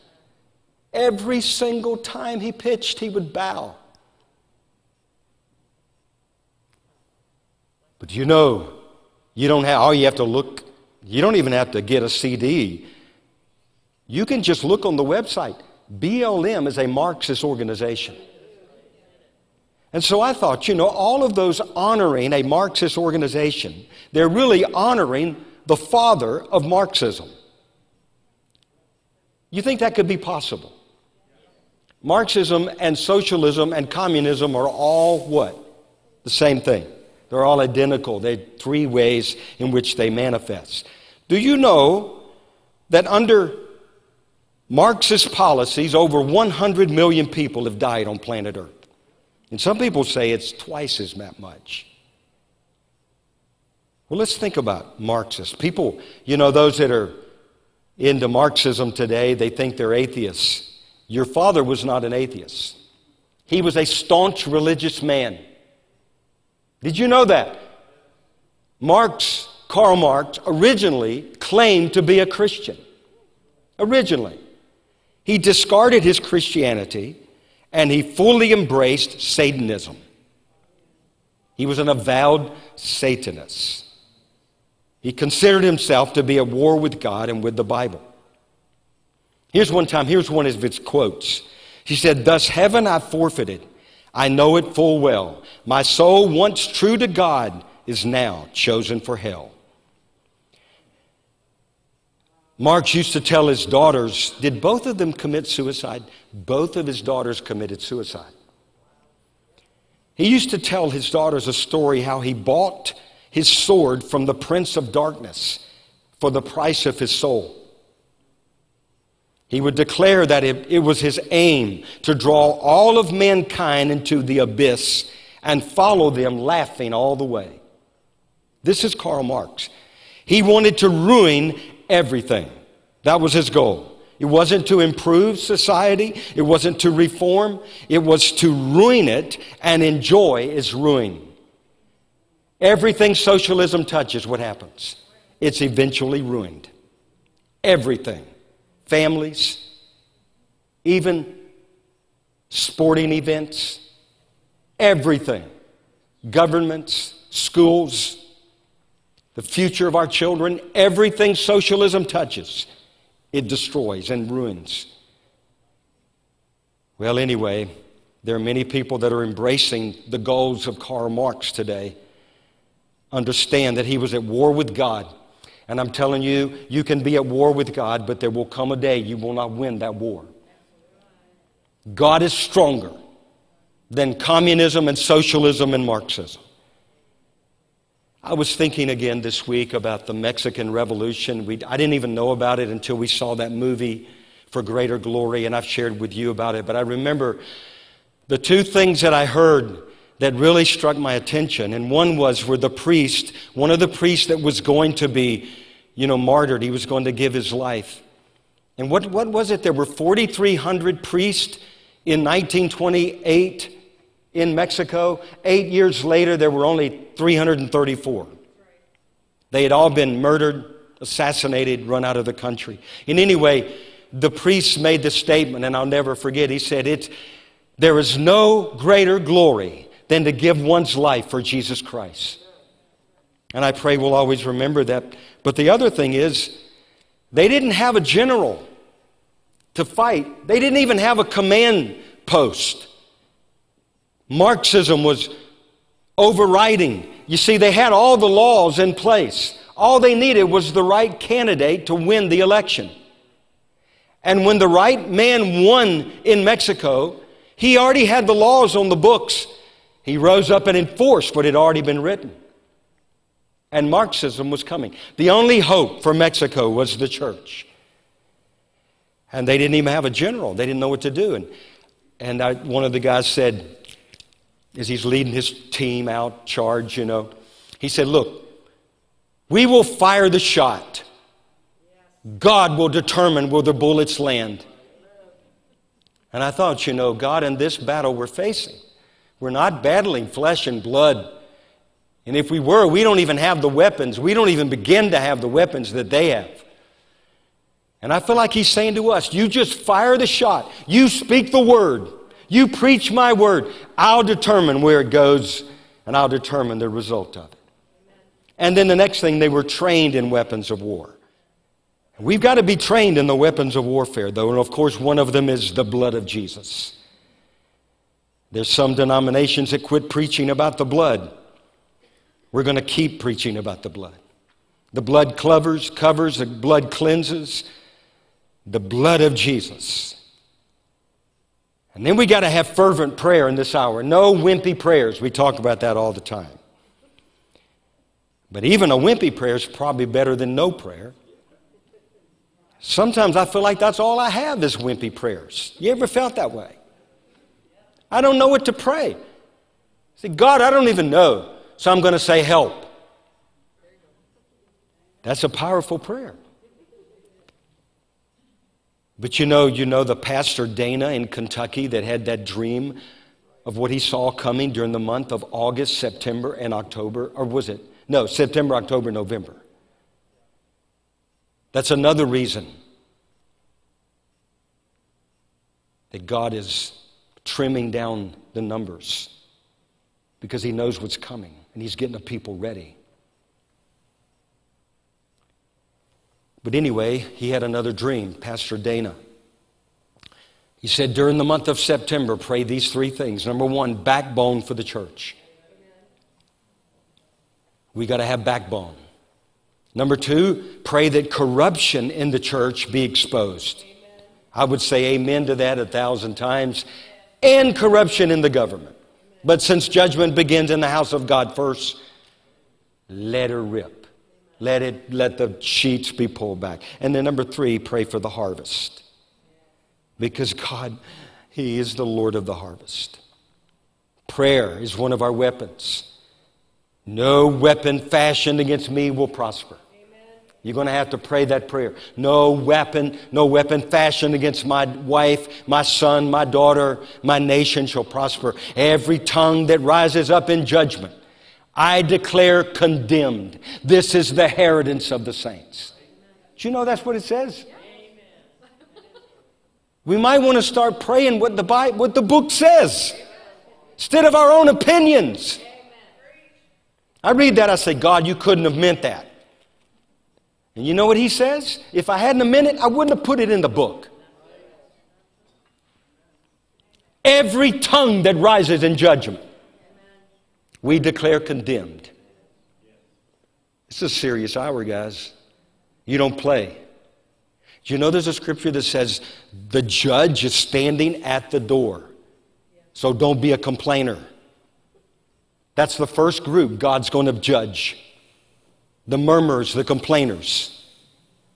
[0.92, 3.76] Every single time he pitched, he would bow.
[8.00, 8.74] But you know,
[9.36, 10.64] you don't have, all you have to look,
[11.04, 12.88] you don't even have to get a CD.
[14.08, 15.62] You can just look on the website.
[15.92, 18.16] BLM is a Marxist organization.
[19.92, 24.64] And so I thought, you know, all of those honoring a Marxist organization, they're really
[24.64, 27.30] honoring the father of Marxism.
[29.50, 30.74] You think that could be possible?
[32.04, 35.58] Marxism and socialism and communism are all what?
[36.24, 36.86] The same thing.
[37.30, 38.20] They're all identical.
[38.20, 40.88] They're three ways in which they manifest.
[41.28, 42.24] Do you know
[42.90, 43.54] that under
[44.70, 48.88] Marxist policies, over 100 million people have died on planet Earth?
[49.50, 51.88] And some people say it's twice as much.
[54.08, 55.56] Well, let's think about Marxists.
[55.56, 57.12] People, you know, those that are
[57.98, 60.80] into Marxism today, they think they're atheists.
[61.08, 62.78] Your father was not an atheist,
[63.46, 65.40] he was a staunch religious man.
[66.82, 67.60] Did you know that?
[68.80, 72.78] Marx, Karl Marx, originally claimed to be a Christian.
[73.78, 74.40] Originally.
[75.30, 77.16] He discarded his Christianity
[77.72, 79.96] and he fully embraced Satanism.
[81.56, 83.86] He was an avowed Satanist.
[85.02, 88.02] He considered himself to be at war with God and with the Bible.
[89.54, 91.44] Here's one time, here's one of his quotes.
[91.84, 93.64] He said, Thus heaven I forfeited.
[94.12, 95.44] I know it full well.
[95.64, 99.52] My soul, once true to God, is now chosen for hell.
[102.62, 106.04] Marx used to tell his daughters, did both of them commit suicide?
[106.34, 108.34] Both of his daughters committed suicide.
[110.14, 112.94] He used to tell his daughters a story how he bought
[113.32, 115.66] his sword from the prince of darkness
[116.20, 117.56] for the price of his soul.
[119.48, 124.22] He would declare that it, it, was his aim to draw all of mankind into
[124.22, 125.10] the abyss
[125.42, 127.62] and follow them laughing all the way.
[128.64, 129.70] This is Karl Marx.
[130.26, 131.58] He wanted to ruin
[131.90, 132.50] everything.
[133.04, 134.00] That was his goal.
[134.20, 139.82] It wasn't to improve society, it wasn't to reform, it was to ruin it and
[139.82, 141.26] enjoy its ruin.
[142.60, 144.98] Everything socialism touches, what happens?
[145.40, 146.70] It's eventually ruined.
[147.64, 148.26] Everything.
[148.86, 149.66] Families,
[150.84, 151.38] even
[152.50, 153.80] sporting events,
[154.78, 155.44] everything.
[156.30, 158.18] Governments, schools,
[159.40, 162.68] the future of our children, everything socialism touches,
[163.32, 164.86] it destroys and ruins.
[166.98, 167.70] Well, anyway,
[168.22, 171.96] there are many people that are embracing the goals of Karl Marx today.
[173.14, 175.08] Understand that he was at war with God.
[175.70, 178.74] And I'm telling you, you can be at war with God, but there will come
[178.74, 180.26] a day you will not win that war.
[181.94, 182.92] God is stronger
[183.90, 186.42] than communism and socialism and Marxism.
[188.22, 191.46] I was thinking again this week about the Mexican Revolution.
[191.46, 194.10] We, I didn't even know about it until we saw that movie
[194.52, 196.66] for greater glory, and I've shared with you about it.
[196.66, 197.40] But I remember
[198.28, 199.84] the two things that I heard
[200.20, 204.28] that really struck my attention, and one was where the priest, one of the priests
[204.28, 205.50] that was going to be,
[205.96, 208.02] you know, martyred, he was going to give his life.
[208.78, 209.64] And what, what was it?
[209.64, 211.58] There were 4,300 priests
[212.06, 213.79] in 1928
[214.34, 215.22] in Mexico.
[215.44, 218.28] Eight years later, there were only 334.
[219.52, 220.66] They had all been murdered,
[221.02, 222.80] assassinated, run out of the country.
[223.08, 223.76] And anyway,
[224.14, 226.50] the priest made the statement, and I'll never forget.
[226.50, 227.10] He said, it's,
[227.78, 232.40] There is no greater glory than to give one's life for Jesus Christ.
[233.54, 235.16] And I pray we'll always remember that.
[235.44, 236.56] But the other thing is,
[237.32, 238.68] they didn't have a general
[239.76, 242.89] to fight, they didn't even have a command post.
[244.30, 245.30] Marxism was
[246.18, 247.12] overriding.
[247.26, 249.58] You see, they had all the laws in place.
[249.76, 252.92] All they needed was the right candidate to win the election.
[254.24, 257.20] And when the right man won in Mexico,
[257.56, 259.48] he already had the laws on the books.
[260.04, 262.36] He rose up and enforced what had already been written.
[263.72, 264.96] And Marxism was coming.
[265.18, 267.68] The only hope for Mexico was the church.
[269.32, 271.36] And they didn't even have a general, they didn't know what to do.
[271.36, 271.48] And,
[272.20, 273.78] and I, one of the guys said,
[274.78, 277.30] as he's leading his team out, charge, you know.
[277.80, 278.46] He said, Look,
[279.50, 281.04] we will fire the shot.
[282.38, 284.66] God will determine where the bullets land.
[286.32, 288.76] And I thought, you know, God, in this battle we're facing,
[289.40, 291.34] we're not battling flesh and blood.
[292.26, 294.20] And if we were, we don't even have the weapons.
[294.20, 296.52] We don't even begin to have the weapons that they have.
[298.02, 300.72] And I feel like he's saying to us, you just fire the shot.
[300.86, 302.08] You speak the word.
[302.50, 303.72] You preach my word.
[303.98, 305.64] I'll determine where it goes
[306.06, 307.60] and I'll determine the result of it.
[308.58, 311.16] And then the next thing, they were trained in weapons of war.
[312.20, 315.20] We've got to be trained in the weapons of warfare, though, and of course, one
[315.20, 316.98] of them is the blood of Jesus.
[318.52, 321.32] There's some denominations that quit preaching about the blood.
[322.52, 324.16] We're going to keep preaching about the blood.
[324.92, 327.64] The blood covers, covers, the blood cleanses,
[328.66, 330.19] the blood of Jesus.
[332.00, 334.02] And then we got to have fervent prayer in this hour.
[334.02, 335.20] No wimpy prayers.
[335.20, 336.58] We talk about that all the time.
[338.50, 341.14] But even a wimpy prayer is probably better than no prayer.
[342.80, 345.76] Sometimes I feel like that's all I have is wimpy prayers.
[345.78, 346.74] You ever felt that way?
[348.10, 349.18] I don't know what to pray.
[350.16, 352.86] Say, God, I don't even know, so I'm going to say help.
[355.24, 356.36] That's a powerful prayer.
[359.20, 363.00] But you know, you know the pastor Dana in Kentucky that had that dream
[363.66, 367.68] of what he saw coming during the month of August, September, and October, or was
[367.68, 367.82] it?
[368.08, 369.56] No, September, October, November.
[371.74, 372.66] That's another reason
[376.12, 376.94] that God is
[377.44, 379.30] trimming down the numbers
[380.40, 382.96] because He knows what's coming and He's getting the people ready.
[386.64, 389.16] But anyway, he had another dream, Pastor Dana.
[390.80, 393.46] He said, during the month of September, pray these three things.
[393.46, 395.36] Number one, backbone for the church.
[397.94, 398.96] We got to have backbone.
[399.94, 403.84] Number two, pray that corruption in the church be exposed.
[404.54, 406.86] I would say amen to that a thousand times.
[407.42, 408.96] And corruption in the government.
[409.44, 411.98] But since judgment begins in the house of God first,
[413.08, 413.99] let her rip.
[414.60, 416.82] Let it let the sheets be pulled back.
[417.00, 419.04] And then number three, pray for the harvest.
[420.20, 420.98] Because God,
[421.50, 423.20] He is the Lord of the harvest.
[424.28, 426.04] Prayer is one of our weapons.
[427.06, 429.78] No weapon fashioned against me will prosper.
[430.62, 431.96] You're going to have to pray that prayer.
[432.18, 438.04] No weapon, no weapon fashioned against my wife, my son, my daughter, my nation shall
[438.04, 438.56] prosper.
[438.76, 441.14] Every tongue that rises up in judgment,
[441.80, 443.58] I declare condemned.
[443.86, 445.94] This is the inheritance of the saints.
[446.58, 447.66] Do you know that's what it says?
[450.04, 453.14] We might want to start praying what the Bible, what the book says,
[453.94, 455.58] instead of our own opinions.
[457.24, 459.26] I read that, I say, God, you couldn't have meant that.
[460.76, 461.80] And you know what he says?
[461.94, 464.10] If I hadn't meant it, I wouldn't have put it in the book.
[467.24, 469.40] Every tongue that rises in judgment,
[470.82, 472.10] we declare condemned.
[473.88, 475.34] It's a serious hour, guys.
[476.06, 476.78] You don't play.
[477.84, 479.22] Do you know there's a scripture that says
[479.70, 482.04] the judge is standing at the door?
[482.94, 484.20] So don't be a complainer.
[485.76, 487.98] That's the first group God's going to judge
[489.08, 490.86] the murmurers, the complainers,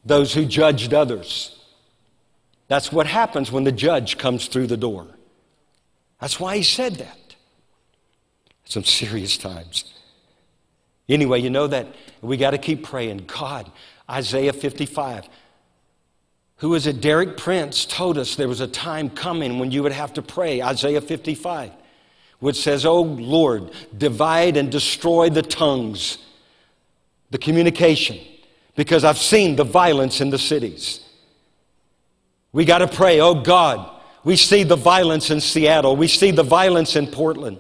[0.04, 1.60] those who judged others.
[2.68, 5.08] That's what happens when the judge comes through the door.
[6.20, 7.20] That's why he said that.
[8.66, 9.94] Some serious times.
[11.10, 11.88] Anyway, you know that
[12.22, 13.26] we got to keep praying.
[13.28, 13.72] God,
[14.10, 15.28] Isaiah 55.
[16.58, 17.02] Who is it?
[17.02, 20.62] Derek Prince told us there was a time coming when you would have to pray.
[20.62, 21.72] Isaiah 55,
[22.40, 26.20] which says, Oh Lord, divide and destroy the tongues,
[27.32, 28.18] the communication,
[28.76, 31.02] because I've seen the violence in the cities.
[32.54, 33.90] We got to pray, oh God,
[34.24, 37.58] we see the violence in Seattle, we see the violence in Portland.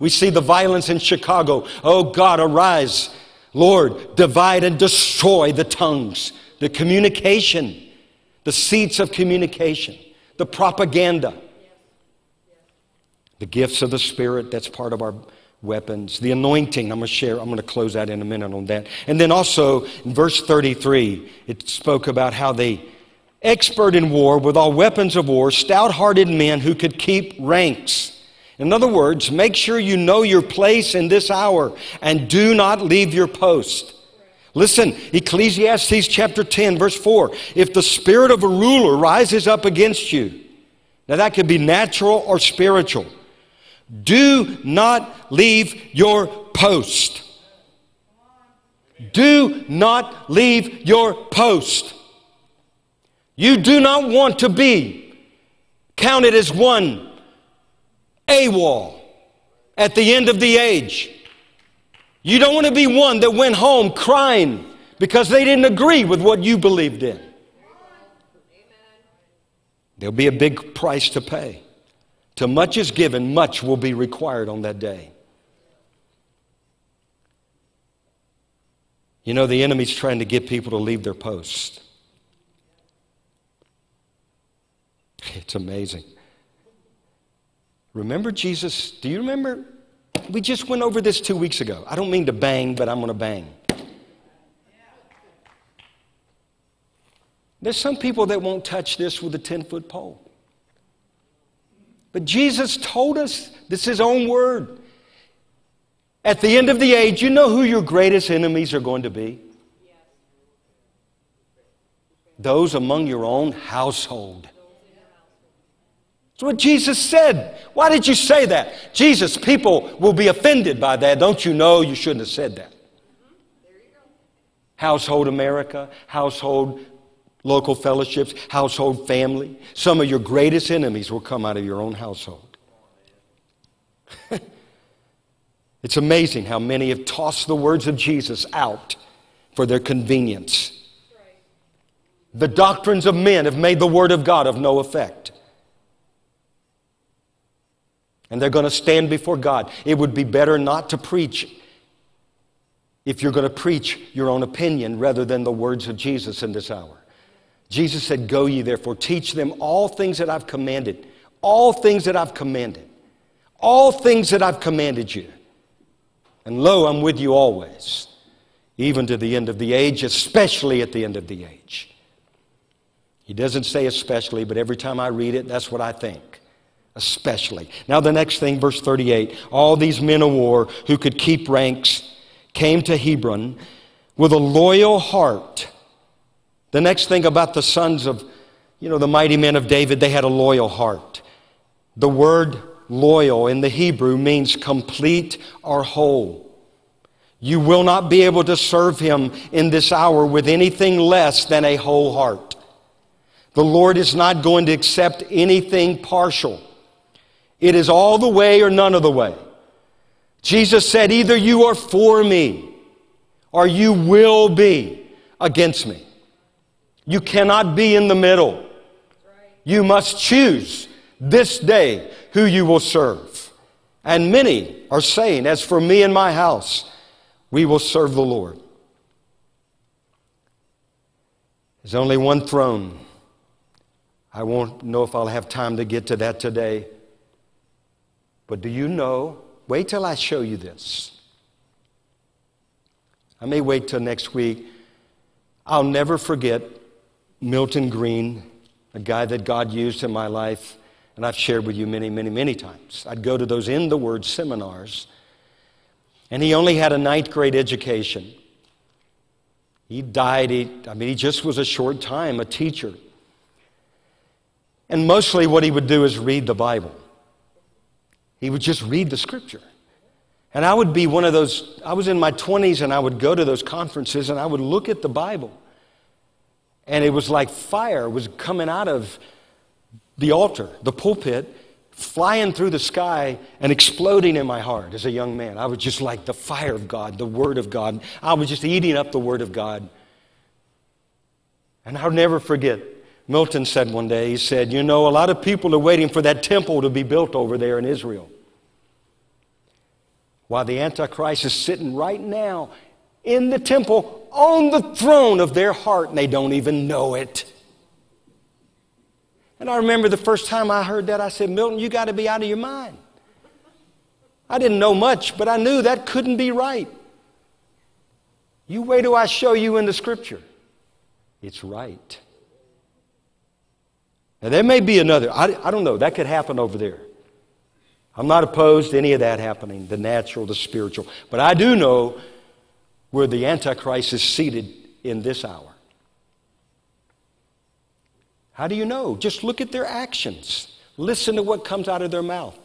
[0.00, 1.66] We see the violence in Chicago.
[1.84, 3.10] Oh God, arise.
[3.54, 7.88] Lord, divide and destroy the tongues, the communication,
[8.44, 9.96] the seats of communication,
[10.38, 11.34] the propaganda,
[13.38, 15.14] the gifts of the Spirit, that's part of our
[15.62, 16.90] weapons, the anointing.
[16.90, 18.86] I'm going to share, I'm going to close out in a minute on that.
[19.06, 22.82] And then also in verse 33, it spoke about how they,
[23.42, 28.19] expert in war, with all weapons of war, stout hearted men who could keep ranks.
[28.60, 32.82] In other words, make sure you know your place in this hour and do not
[32.82, 33.94] leave your post.
[34.52, 37.32] Listen, Ecclesiastes chapter 10, verse 4.
[37.54, 40.42] If the spirit of a ruler rises up against you,
[41.08, 43.06] now that could be natural or spiritual,
[44.02, 47.22] do not leave your post.
[49.14, 51.94] Do not leave your post.
[53.36, 55.14] You do not want to be
[55.96, 57.09] counted as one
[58.30, 59.00] AWOL
[59.76, 61.10] at the end of the age.
[62.22, 64.66] You don't want to be one that went home crying
[64.98, 67.20] because they didn't agree with what you believed in.
[69.98, 71.62] There'll be a big price to pay.
[72.36, 75.12] To much is given, much will be required on that day.
[79.24, 81.82] You know, the enemy's trying to get people to leave their post.
[85.34, 86.04] It's amazing.
[87.92, 88.90] Remember Jesus?
[88.90, 89.64] Do you remember?
[90.30, 91.84] We just went over this two weeks ago.
[91.88, 93.52] I don't mean to bang, but I'm going to bang.
[97.62, 100.20] There's some people that won't touch this with a 10 foot pole.
[102.12, 104.78] But Jesus told us, this is his own word.
[106.24, 109.10] At the end of the age, you know who your greatest enemies are going to
[109.10, 109.40] be?
[112.38, 114.48] Those among your own household.
[116.40, 117.54] That's what Jesus said.
[117.74, 118.72] Why did you say that?
[118.94, 121.18] Jesus, people will be offended by that.
[121.18, 122.72] Don't you know you shouldn't have said that?
[124.76, 126.80] Household America, household
[127.44, 129.60] local fellowships, household family.
[129.74, 132.56] Some of your greatest enemies will come out of your own household.
[135.82, 138.96] it's amazing how many have tossed the words of Jesus out
[139.54, 140.72] for their convenience.
[142.32, 145.19] The doctrines of men have made the Word of God of no effect.
[148.30, 149.70] And they're going to stand before God.
[149.84, 151.48] It would be better not to preach
[153.04, 156.52] if you're going to preach your own opinion rather than the words of Jesus in
[156.52, 156.96] this hour.
[157.68, 161.06] Jesus said, Go ye therefore, teach them all things that I've commanded.
[161.40, 162.88] All things that I've commanded.
[163.58, 165.28] All things that I've commanded you.
[166.44, 168.08] And lo, I'm with you always,
[168.78, 171.94] even to the end of the age, especially at the end of the age.
[173.24, 176.39] He doesn't say especially, but every time I read it, that's what I think.
[176.96, 177.70] Especially.
[177.88, 182.14] Now, the next thing, verse 38 all these men of war who could keep ranks
[182.52, 183.58] came to Hebron
[184.16, 185.70] with a loyal heart
[186.70, 188.24] the next thing about the sons of,
[188.78, 191.22] you know, the mighty men of David, they had a loyal heart.
[191.96, 196.46] The word loyal in the Hebrew means complete or whole.
[197.40, 201.64] You will not be able to serve him in this hour with anything less than
[201.64, 202.54] a whole heart.
[203.54, 206.60] The Lord is not going to accept anything partial.
[207.60, 209.34] It is all the way or none of the way.
[210.42, 212.74] Jesus said, either you are for me
[213.52, 215.06] or you will be
[215.40, 216.06] against me.
[217.04, 218.66] You cannot be in the middle.
[219.64, 220.88] You must choose
[221.20, 223.52] this day who you will serve.
[224.04, 226.90] And many are saying, As for me and my house,
[227.50, 228.58] we will serve the Lord.
[231.82, 232.98] There's only one throne.
[234.32, 236.86] I won't know if I'll have time to get to that today.
[238.50, 239.38] But do you know?
[239.68, 241.12] Wait till I show you this.
[243.40, 244.66] I may wait till next week.
[245.64, 246.60] I'll never forget
[247.40, 248.42] Milton Green,
[248.92, 250.76] a guy that God used in my life,
[251.14, 253.06] and I've shared with you many, many, many times.
[253.08, 255.06] I'd go to those in the Word seminars,
[256.28, 258.34] and he only had a ninth grade education.
[259.88, 262.94] He died, he, I mean, he just was a short time a teacher.
[264.88, 266.96] And mostly what he would do is read the Bible.
[268.40, 269.60] He would just read the scripture.
[270.52, 273.20] And I would be one of those, I was in my 20s and I would
[273.20, 275.56] go to those conferences and I would look at the Bible.
[276.86, 279.18] And it was like fire was coming out of
[280.18, 281.54] the altar, the pulpit,
[281.92, 285.58] flying through the sky and exploding in my heart as a young man.
[285.58, 288.00] I was just like the fire of God, the Word of God.
[288.22, 289.88] I was just eating up the Word of God.
[291.84, 292.80] And I'll never forget,
[293.30, 296.20] Milton said one day, he said, You know, a lot of people are waiting for
[296.20, 298.28] that temple to be built over there in Israel.
[300.48, 302.70] While the Antichrist is sitting right now
[303.22, 307.50] in the temple on the throne of their heart and they don't even know it.
[309.60, 312.12] And I remember the first time I heard that, I said, Milton, you got to
[312.12, 312.98] be out of your mind.
[314.48, 316.88] I didn't know much, but I knew that couldn't be right.
[318.66, 320.42] You wait till I show you in the scripture.
[321.40, 322.18] It's right.
[324.42, 326.98] Now, there may be another, I, I don't know, that could happen over there.
[328.16, 331.06] I'm not opposed to any of that happening, the natural, the spiritual.
[331.30, 332.20] But I do know
[333.10, 334.72] where the Antichrist is seated
[335.04, 335.72] in this hour.
[338.52, 339.16] How do you know?
[339.16, 340.76] Just look at their actions.
[340.96, 342.58] Listen to what comes out of their mouth.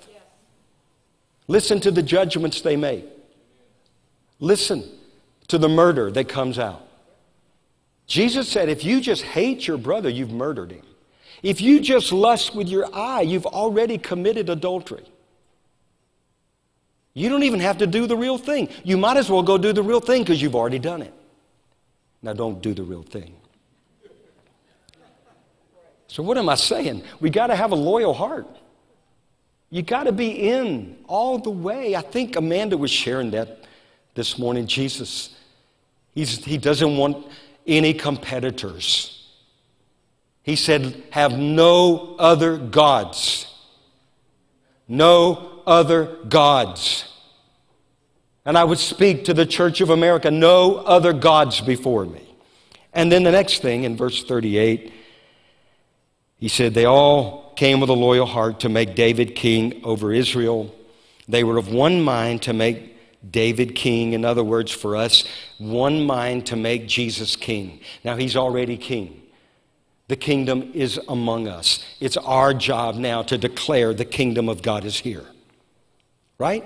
[1.47, 3.05] Listen to the judgments they make.
[4.39, 4.83] Listen
[5.47, 6.85] to the murder that comes out.
[8.07, 10.85] Jesus said, if you just hate your brother, you've murdered him.
[11.45, 15.03] If you just lust with your eye, you've already committed adultery.
[17.13, 18.67] You don't even have to do the real thing.
[18.83, 21.13] You might as well go do the real thing because you've already done it.
[22.23, 23.35] Now, don't do the real thing.
[26.07, 27.03] So, what am I saying?
[27.19, 28.47] We got to have a loyal heart.
[29.69, 31.95] You got to be in all the way.
[31.95, 33.65] I think Amanda was sharing that
[34.15, 34.65] this morning.
[34.65, 35.35] Jesus,
[36.15, 37.27] He's, he doesn't want
[37.67, 39.14] any competitors.
[40.45, 43.51] He said, Have no other gods.
[44.87, 47.11] No other gods.
[48.45, 52.21] And I would speak to the Church of America, no other gods before me.
[52.93, 54.93] And then the next thing in verse 38,
[56.37, 60.75] he said, They all came with a loyal heart to make David king over Israel.
[61.27, 62.95] They were of one mind to make
[63.31, 64.13] David king.
[64.13, 65.23] In other words, for us,
[65.57, 67.79] one mind to make Jesus king.
[68.03, 69.23] Now, he's already king.
[70.07, 71.83] The kingdom is among us.
[71.99, 75.25] It's our job now to declare the kingdom of God is here.
[76.37, 76.63] Right?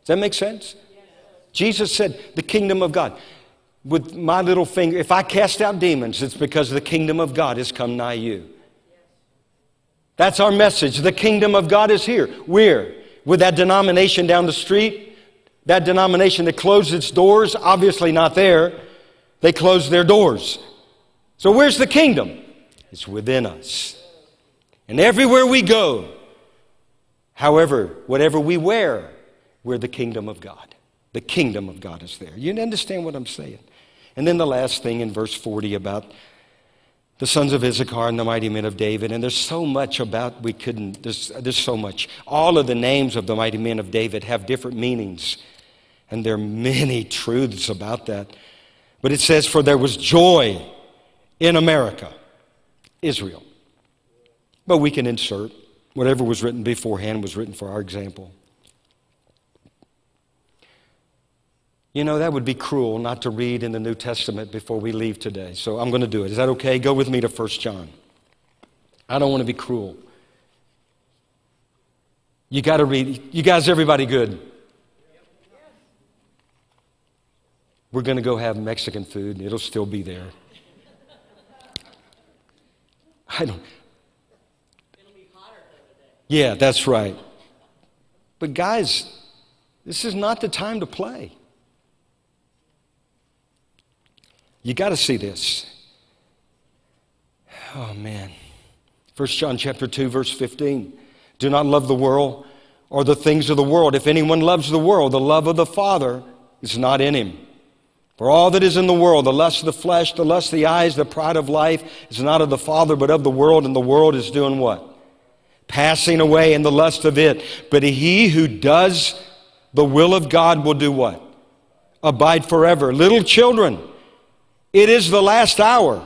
[0.00, 0.74] Does that make sense?
[1.52, 3.18] Jesus said, the kingdom of God.
[3.84, 7.58] With my little finger, if I cast out demons, it's because the kingdom of God
[7.58, 8.48] has come nigh you.
[10.16, 10.98] That's our message.
[10.98, 12.26] The kingdom of God is here.
[12.46, 12.92] Where?
[13.24, 15.16] With that denomination down the street,
[15.66, 18.80] that denomination that closed its doors, obviously not there.
[19.40, 20.58] They closed their doors.
[21.36, 22.40] So where's the kingdom?
[22.90, 24.02] It's within us.
[24.88, 26.08] And everywhere we go,
[27.34, 29.10] however, whatever we wear,
[29.62, 30.74] we're the kingdom of God.
[31.12, 32.32] The kingdom of God is there.
[32.36, 33.58] You understand what I'm saying?
[34.16, 36.10] And then the last thing in verse 40 about
[37.18, 39.12] the sons of Issachar and the mighty men of David.
[39.12, 42.08] And there's so much about, we couldn't, there's, there's so much.
[42.26, 45.38] All of the names of the mighty men of David have different meanings.
[46.10, 48.34] And there are many truths about that.
[49.02, 50.64] But it says, For there was joy
[51.40, 52.12] in America,
[53.02, 53.42] Israel.
[54.66, 55.52] But we can insert
[55.94, 58.32] whatever was written beforehand was written for our example.
[61.92, 64.92] You know, that would be cruel not to read in the New Testament before we
[64.92, 65.54] leave today.
[65.54, 66.30] So I'm going to do it.
[66.30, 66.78] Is that okay?
[66.78, 67.88] Go with me to 1 John.
[69.08, 69.96] I don't want to be cruel.
[72.50, 73.34] You got to read.
[73.34, 74.38] You guys, everybody good?
[77.90, 80.26] We're going to go have Mexican food, and it'll still be there.
[83.28, 83.62] I don't.
[86.28, 87.16] Yeah, that's right.
[88.38, 89.06] But guys,
[89.84, 91.32] this is not the time to play.
[94.62, 95.66] You got to see this.
[97.74, 98.30] Oh man.
[99.16, 100.92] 1 John chapter 2 verse 15.
[101.38, 102.46] Do not love the world
[102.90, 103.94] or the things of the world.
[103.94, 106.22] If anyone loves the world, the love of the Father
[106.60, 107.38] is not in him.
[108.18, 110.56] For all that is in the world, the lust of the flesh, the lust of
[110.56, 113.64] the eyes, the pride of life, is not of the Father, but of the world,
[113.64, 114.84] and the world is doing what?
[115.68, 117.40] Passing away in the lust of it.
[117.70, 119.14] But he who does
[119.72, 121.22] the will of God will do what?
[122.02, 122.92] Abide forever.
[122.92, 123.78] Little children,
[124.72, 126.04] it is the last hour.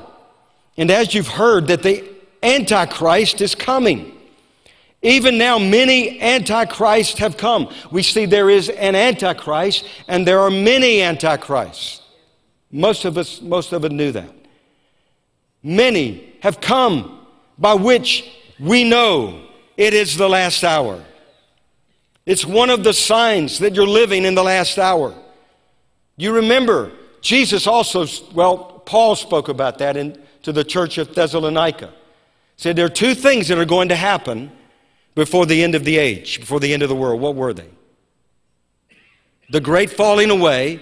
[0.76, 2.04] And as you've heard, that the
[2.42, 4.18] Antichrist is coming.
[5.00, 7.72] Even now, many antichrists have come.
[7.90, 12.01] We see there is an antichrist, and there are many antichrists.
[12.73, 14.31] Most of us, most of us knew that.
[15.62, 17.27] Many have come
[17.59, 19.47] by which we know
[19.77, 21.05] it is the last hour.
[22.25, 25.14] It's one of the signs that you're living in the last hour.
[26.16, 31.93] You remember Jesus also, well, Paul spoke about that in, to the church of Thessalonica.
[32.57, 34.51] Said there are two things that are going to happen
[35.14, 37.20] before the end of the age, before the end of the world.
[37.20, 37.68] What were they?
[39.51, 40.81] The great falling away.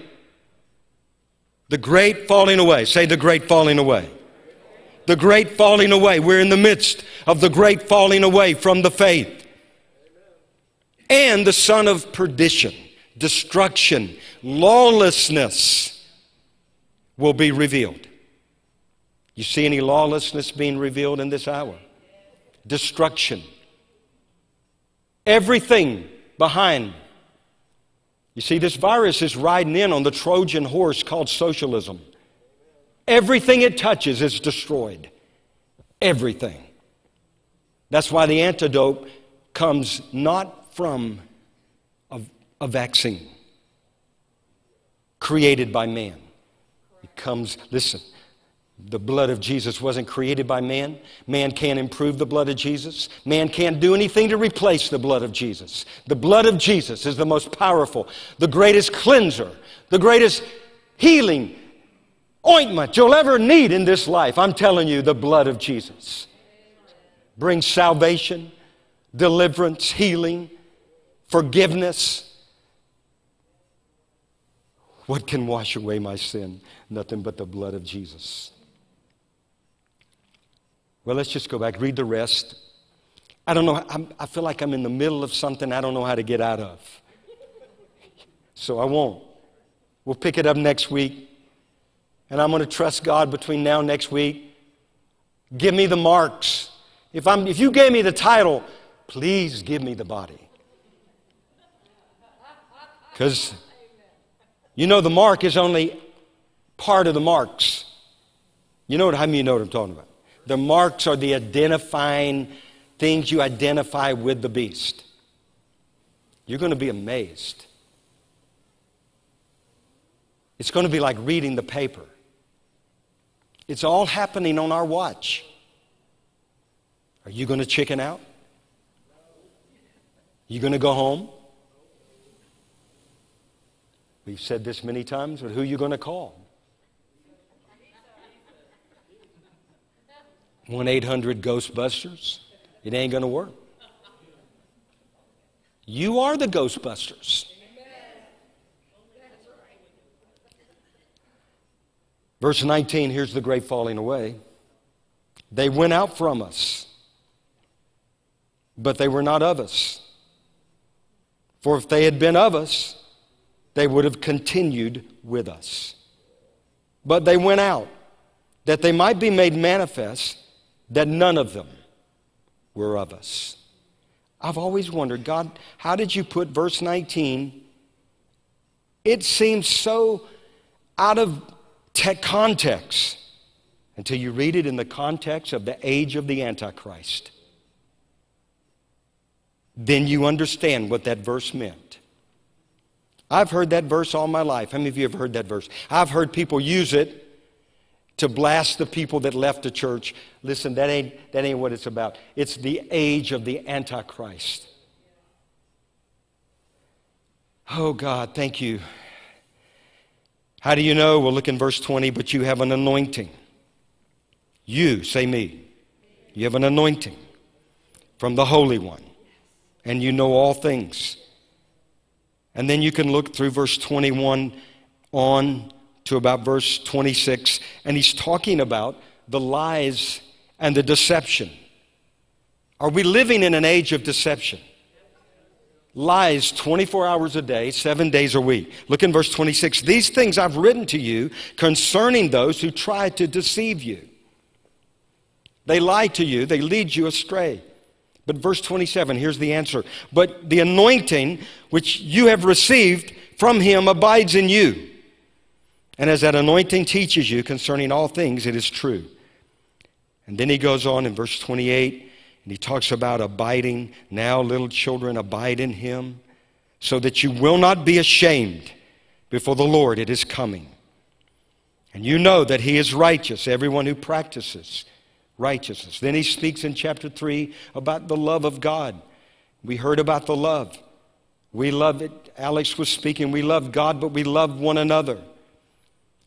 [1.70, 2.84] The great falling away.
[2.84, 4.10] Say the great falling away.
[5.06, 6.18] The great falling away.
[6.18, 9.46] We're in the midst of the great falling away from the faith.
[11.08, 12.74] And the son of perdition,
[13.16, 16.08] destruction, lawlessness
[17.16, 18.04] will be revealed.
[19.36, 21.78] You see any lawlessness being revealed in this hour?
[22.66, 23.42] Destruction.
[25.24, 26.94] Everything behind.
[28.34, 32.00] You see, this virus is riding in on the Trojan horse called socialism.
[33.08, 35.10] Everything it touches is destroyed.
[36.00, 36.62] Everything.
[37.90, 39.08] That's why the antidote
[39.52, 41.20] comes not from
[42.10, 42.20] a,
[42.60, 43.28] a vaccine
[45.18, 46.18] created by man
[47.04, 48.00] It comes, listen,
[48.86, 50.98] the blood of Jesus wasn't created by man.
[51.26, 53.08] Man can't improve the blood of Jesus.
[53.24, 55.84] Man can't do anything to replace the blood of Jesus.
[56.06, 58.08] The blood of Jesus is the most powerful,
[58.38, 59.50] the greatest cleanser,
[59.88, 60.42] the greatest
[60.96, 61.56] healing
[62.46, 64.38] ointment you'll ever need in this life.
[64.38, 66.26] I'm telling you, the blood of Jesus
[67.36, 68.52] brings salvation,
[69.14, 70.50] deliverance, healing,
[71.26, 72.26] forgiveness.
[75.06, 76.60] What can wash away my sin?
[76.88, 78.52] Nothing but the blood of Jesus.
[81.10, 82.54] Well, let's just go back, read the rest.
[83.44, 85.92] I don't know, I'm, i feel like I'm in the middle of something I don't
[85.92, 86.78] know how to get out of.
[88.54, 89.20] So I won't.
[90.04, 91.28] We'll pick it up next week.
[92.30, 94.56] And I'm going to trust God between now and next week.
[95.58, 96.70] Give me the marks.
[97.12, 98.62] If, I'm, if you gave me the title,
[99.08, 100.48] please give me the body.
[103.12, 103.52] Because
[104.76, 106.00] you know the mark is only
[106.76, 107.84] part of the marks.
[108.86, 110.06] You know what, how many you know what I'm talking about?
[110.50, 112.48] The marks are the identifying
[112.98, 115.04] things you identify with the beast.
[116.44, 117.66] You're going to be amazed.
[120.58, 122.04] It's going to be like reading the paper.
[123.68, 125.44] It's all happening on our watch.
[127.24, 128.20] Are you going to chicken out?
[130.48, 131.28] You going to go home?
[134.26, 136.39] We've said this many times, but who are you going to call?
[140.70, 142.38] 1 800 Ghostbusters?
[142.84, 143.52] It ain't going to work.
[145.84, 147.46] You are the Ghostbusters.
[152.40, 154.36] Verse 19, here's the great falling away.
[155.52, 156.86] They went out from us,
[158.78, 160.00] but they were not of us.
[161.60, 163.02] For if they had been of us,
[163.74, 165.96] they would have continued with us.
[167.04, 167.88] But they went out,
[168.64, 170.38] that they might be made manifest
[170.90, 171.68] that none of them
[172.74, 173.56] were of us.
[174.40, 177.62] I've always wondered, God, how did you put verse 19?
[179.04, 180.26] It seems so
[180.98, 181.42] out of
[182.22, 183.18] context
[183.96, 187.30] until you read it in the context of the age of the Antichrist.
[189.76, 191.98] Then you understand what that verse meant.
[193.30, 194.72] I've heard that verse all my life.
[194.72, 195.68] How many of you have heard that verse?
[195.90, 197.29] I've heard people use it
[198.20, 200.14] to blast the people that left the church.
[200.42, 202.18] Listen, that ain't, that ain't what it's about.
[202.36, 204.68] It's the age of the Antichrist.
[207.70, 208.80] Oh, God, thank you.
[210.60, 211.18] How do you know?
[211.18, 213.30] Well, look in verse 20, but you have an anointing.
[214.66, 215.66] You, say me,
[216.34, 217.16] you have an anointing
[218.18, 219.02] from the Holy One,
[219.82, 221.16] and you know all things.
[222.54, 224.52] And then you can look through verse 21
[225.12, 225.72] on
[226.04, 230.20] to about verse 26, and he's talking about the lies
[230.58, 231.50] and the deception.
[232.80, 234.60] Are we living in an age of deception?
[235.94, 238.72] lies 24 hours a day, seven days a week.
[238.88, 239.82] Look in verse 26.
[239.82, 244.08] These things I've written to you concerning those who try to deceive you.
[245.66, 247.62] They lie to you, they lead you astray.
[248.26, 249.84] But verse 27, here's the answer.
[250.12, 251.40] But the anointing
[251.70, 254.89] which you have received from him abides in you.
[256.00, 259.04] And as that anointing teaches you concerning all things, it is true.
[260.26, 262.10] And then he goes on in verse 28
[262.42, 263.92] and he talks about abiding.
[264.10, 266.20] Now, little children, abide in him
[266.80, 268.72] so that you will not be ashamed
[269.28, 269.98] before the Lord.
[269.98, 270.68] It is coming.
[271.92, 274.86] And you know that he is righteous, everyone who practices
[275.36, 276.00] righteousness.
[276.00, 278.98] Then he speaks in chapter 3 about the love of God.
[279.62, 280.78] We heard about the love.
[281.52, 282.32] We love it.
[282.38, 283.32] Alex was speaking.
[283.32, 285.18] We love God, but we love one another.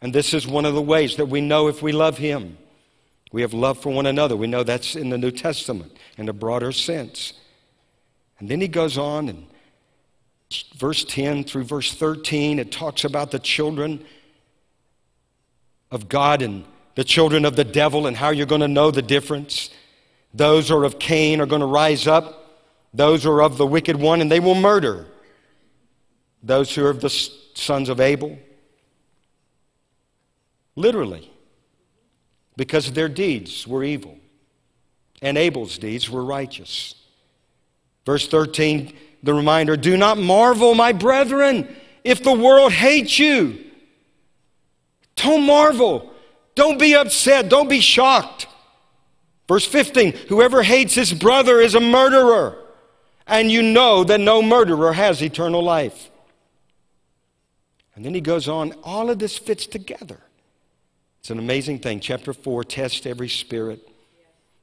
[0.03, 2.57] And this is one of the ways that we know if we love him.
[3.31, 4.35] We have love for one another.
[4.35, 7.31] We know that's in the New Testament in a broader sense.
[8.37, 9.47] And then he goes on, and
[10.75, 14.03] verse 10 through verse 13, it talks about the children
[15.89, 19.01] of God and the children of the devil and how you're going to know the
[19.01, 19.69] difference.
[20.33, 22.61] Those who are of Cain are going to rise up,
[22.93, 25.07] those who are of the wicked one, and they will murder.
[26.43, 28.37] Those who are of the sons of Abel.
[30.75, 31.31] Literally
[32.55, 34.17] because their deeds were evil
[35.21, 36.95] and Abel's deeds were righteous.
[38.05, 43.63] Verse 13, the reminder do not marvel, my brethren, if the world hates you.
[45.15, 46.11] Don't marvel.
[46.55, 47.49] Don't be upset.
[47.49, 48.47] Don't be shocked.
[49.47, 52.57] Verse 15, whoever hates his brother is a murderer,
[53.27, 56.09] and you know that no murderer has eternal life.
[57.95, 60.19] And then he goes on, all of this fits together.
[61.23, 62.01] It's an amazing thing.
[62.01, 63.87] Chapter 4 test every spirit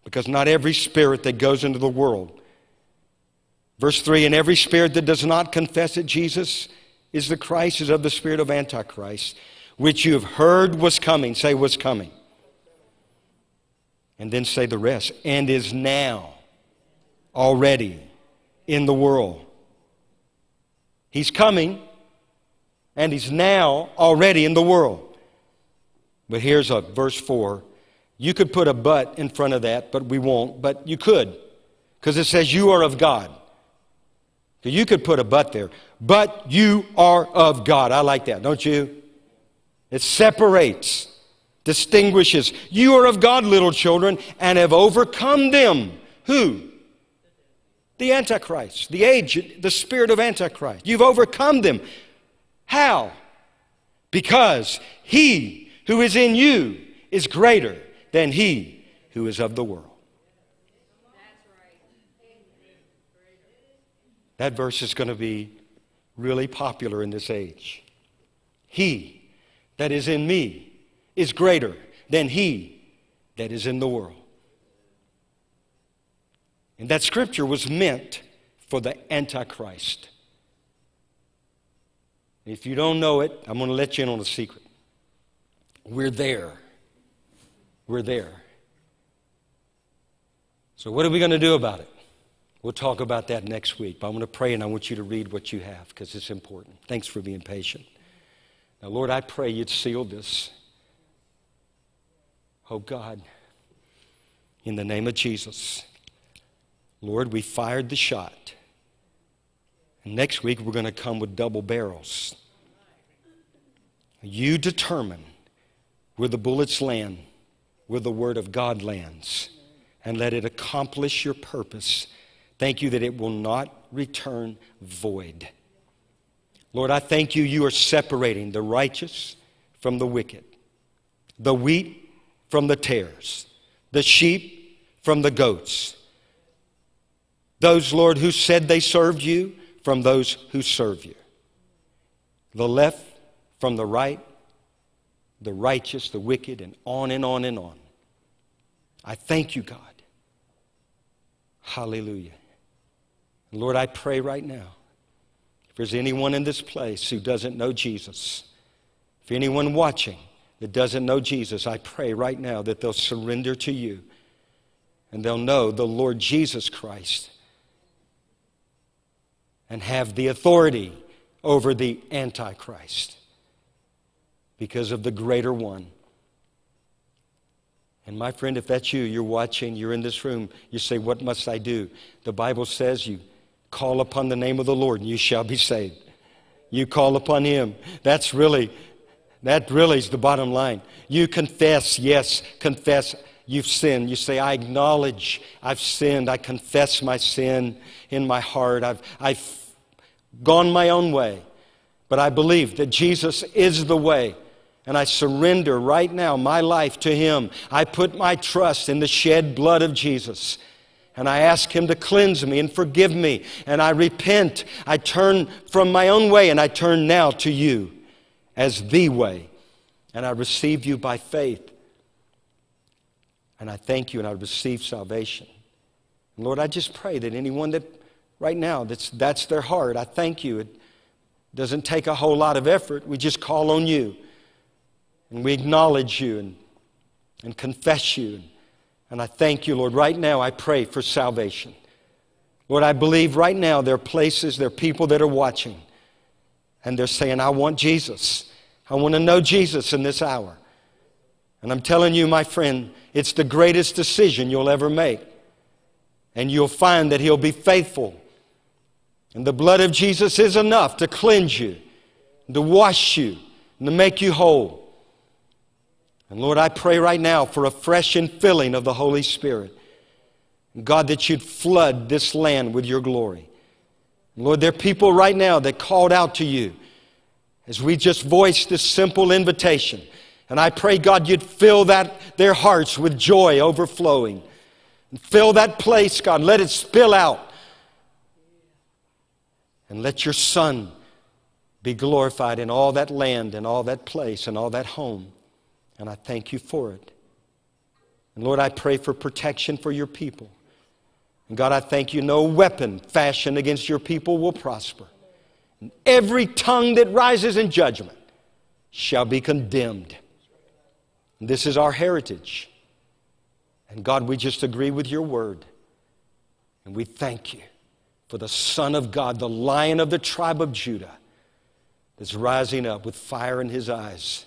[0.05, 2.39] because not every spirit that goes into the world.
[3.79, 6.69] Verse 3 And every spirit that does not confess that Jesus
[7.15, 9.39] is the Christ is of the spirit of Antichrist,
[9.79, 11.35] which you have heard was coming.
[11.35, 12.11] Say, was coming.
[14.19, 15.13] And then say the rest.
[15.25, 16.35] And is now
[17.35, 18.03] already
[18.67, 19.47] in the world.
[21.09, 21.81] He's coming,
[22.97, 25.10] and he's now already in the world.
[26.31, 27.63] But here's a verse 4.
[28.17, 30.63] You could put a but in front of that, but we won't.
[30.63, 31.37] But you could,
[31.99, 33.31] because it says you are of God.
[34.63, 35.71] You could put a but there.
[36.01, 37.93] But you are of God.
[37.93, 39.03] I like that, don't you?
[39.91, 41.09] It separates
[41.65, 42.53] distinguishes.
[42.69, 45.93] You are of God, little children, and have overcome them.
[46.25, 46.69] Who?
[47.99, 50.87] The Antichrist, the age, the spirit of Antichrist.
[50.87, 51.81] You've overcome them.
[52.67, 53.13] How?
[54.11, 56.81] Because he who is in you
[57.11, 57.77] is greater
[58.13, 59.91] than he who is of the world.
[64.37, 65.59] That verse is going to be
[66.17, 67.83] really popular in this age.
[68.69, 69.33] He
[69.79, 70.73] that is in me
[71.17, 71.77] is greater
[72.09, 72.89] than he
[73.37, 74.23] that is in the world.
[76.79, 78.23] And that scripture was meant
[78.69, 80.09] for the Antichrist.
[82.47, 84.60] If you don't know it, I'm going to let you in on a secret.
[85.85, 86.53] We're there.
[87.87, 88.33] We're there.
[90.77, 91.89] So, what are we going to do about it?
[92.63, 94.01] We'll talk about that next week.
[94.01, 96.15] But I'm going to pray and I want you to read what you have because
[96.15, 96.77] it's important.
[96.89, 97.85] Thanks for being patient.
[98.83, 100.51] Now, Lord, I pray you'd seal this.
[102.71, 103.21] Oh, God,
[104.65, 105.85] in the name of Jesus.
[107.01, 108.55] Lord, we fired the shot.
[110.05, 112.35] Next week, we're going to come with double barrels.
[114.23, 115.25] You determine
[116.21, 117.17] where the bullets land,
[117.87, 119.49] where the Word of God lands,
[120.05, 122.07] and let it accomplish your purpose.
[122.59, 125.49] Thank you that it will not return void.
[126.75, 129.37] Lord, I thank you, you are separating the righteous
[129.81, 130.45] from the wicked,
[131.39, 132.13] the wheat
[132.51, 133.47] from the tares,
[133.91, 135.97] the sheep from the goats
[137.61, 139.55] those, Lord, who said they served you
[139.85, 141.15] from those who serve you.
[142.55, 143.05] The left
[143.61, 144.19] from the right,
[145.41, 147.79] the righteous, the wicked, and on and on and on.
[149.05, 149.79] I thank you, God.
[151.63, 152.33] Hallelujah.
[153.53, 154.75] Lord, I pray right now
[155.69, 158.45] if there's anyone in this place who doesn't know Jesus,
[159.25, 160.19] if anyone watching
[160.61, 164.03] that doesn't know Jesus, I pray right now that they'll surrender to you
[165.11, 167.31] and they'll know the Lord Jesus Christ
[169.69, 170.93] and have the authority
[171.43, 173.17] over the Antichrist
[174.61, 175.87] because of the greater one.
[178.07, 181.23] And my friend, if that's you, you're watching, you're in this room, you say, What
[181.23, 181.89] must I do?
[182.25, 183.21] The Bible says you
[183.71, 185.97] call upon the name of the Lord and you shall be saved.
[186.69, 187.75] You call upon Him.
[188.03, 188.71] That's really,
[189.43, 190.83] that really is the bottom line.
[191.09, 193.15] You confess, yes, confess
[193.47, 194.11] you've sinned.
[194.11, 196.29] You say, I acknowledge I've sinned.
[196.29, 197.79] I confess my sin
[198.11, 198.85] in my heart.
[198.85, 199.43] I've, I've
[200.43, 201.43] gone my own way.
[202.11, 204.37] But I believe that Jesus is the way.
[204.87, 207.51] And I surrender right now my life to Him.
[207.71, 210.59] I put my trust in the shed blood of Jesus.
[211.17, 213.45] And I ask Him to cleanse me and forgive me.
[213.67, 214.65] And I repent.
[214.87, 217.93] I turn from my own way and I turn now to you
[218.57, 219.51] as the way.
[220.15, 221.71] And I receive you by faith.
[223.59, 225.47] And I thank you and I receive salvation.
[226.37, 227.85] And Lord, I just pray that anyone that
[228.41, 228.83] right now.
[228.83, 229.97] That's, that's their heart.
[229.97, 230.59] I thank you.
[230.59, 230.75] It
[231.55, 233.07] doesn't take a whole lot of effort.
[233.07, 234.17] We just call on you
[235.31, 236.57] and we acknowledge you and,
[237.43, 238.41] and confess you.
[239.11, 239.95] And I thank you, Lord.
[239.95, 241.75] Right now, I pray for salvation.
[242.69, 245.81] Lord, I believe right now there are places, there are people that are watching,
[246.85, 248.51] and they're saying, I want Jesus.
[248.89, 250.57] I want to know Jesus in this hour.
[251.63, 255.21] And I'm telling you, my friend, it's the greatest decision you'll ever make.
[256.35, 258.21] And you'll find that He'll be faithful
[259.35, 261.77] and the blood of Jesus is enough to cleanse you,
[262.53, 263.37] to wash you,
[263.79, 264.80] and to make you whole.
[266.31, 269.77] And Lord, I pray right now for a fresh infilling of the Holy Spirit.
[270.85, 273.49] God, that you'd flood this land with your glory.
[274.37, 276.75] Lord, there are people right now that called out to you
[277.67, 280.01] as we just voiced this simple invitation.
[280.49, 284.43] And I pray, God, you'd fill that, their hearts with joy overflowing.
[285.11, 286.41] And fill that place, God.
[286.41, 287.51] Let it spill out
[289.89, 290.93] and let your Son
[291.83, 295.33] be glorified in all that land and all that place and all that home.
[296.01, 297.13] And I thank you for it.
[298.35, 300.51] And Lord, I pray for protection for your people.
[301.49, 305.05] And God, I thank you, no weapon fashioned against your people will prosper.
[305.81, 308.17] And every tongue that rises in judgment
[308.91, 310.17] shall be condemned.
[311.39, 312.71] And this is our heritage.
[313.91, 315.67] And God, we just agree with your word.
[316.87, 317.61] And we thank you
[318.29, 321.19] for the Son of God, the Lion of the tribe of Judah,
[322.17, 324.47] that's rising up with fire in his eyes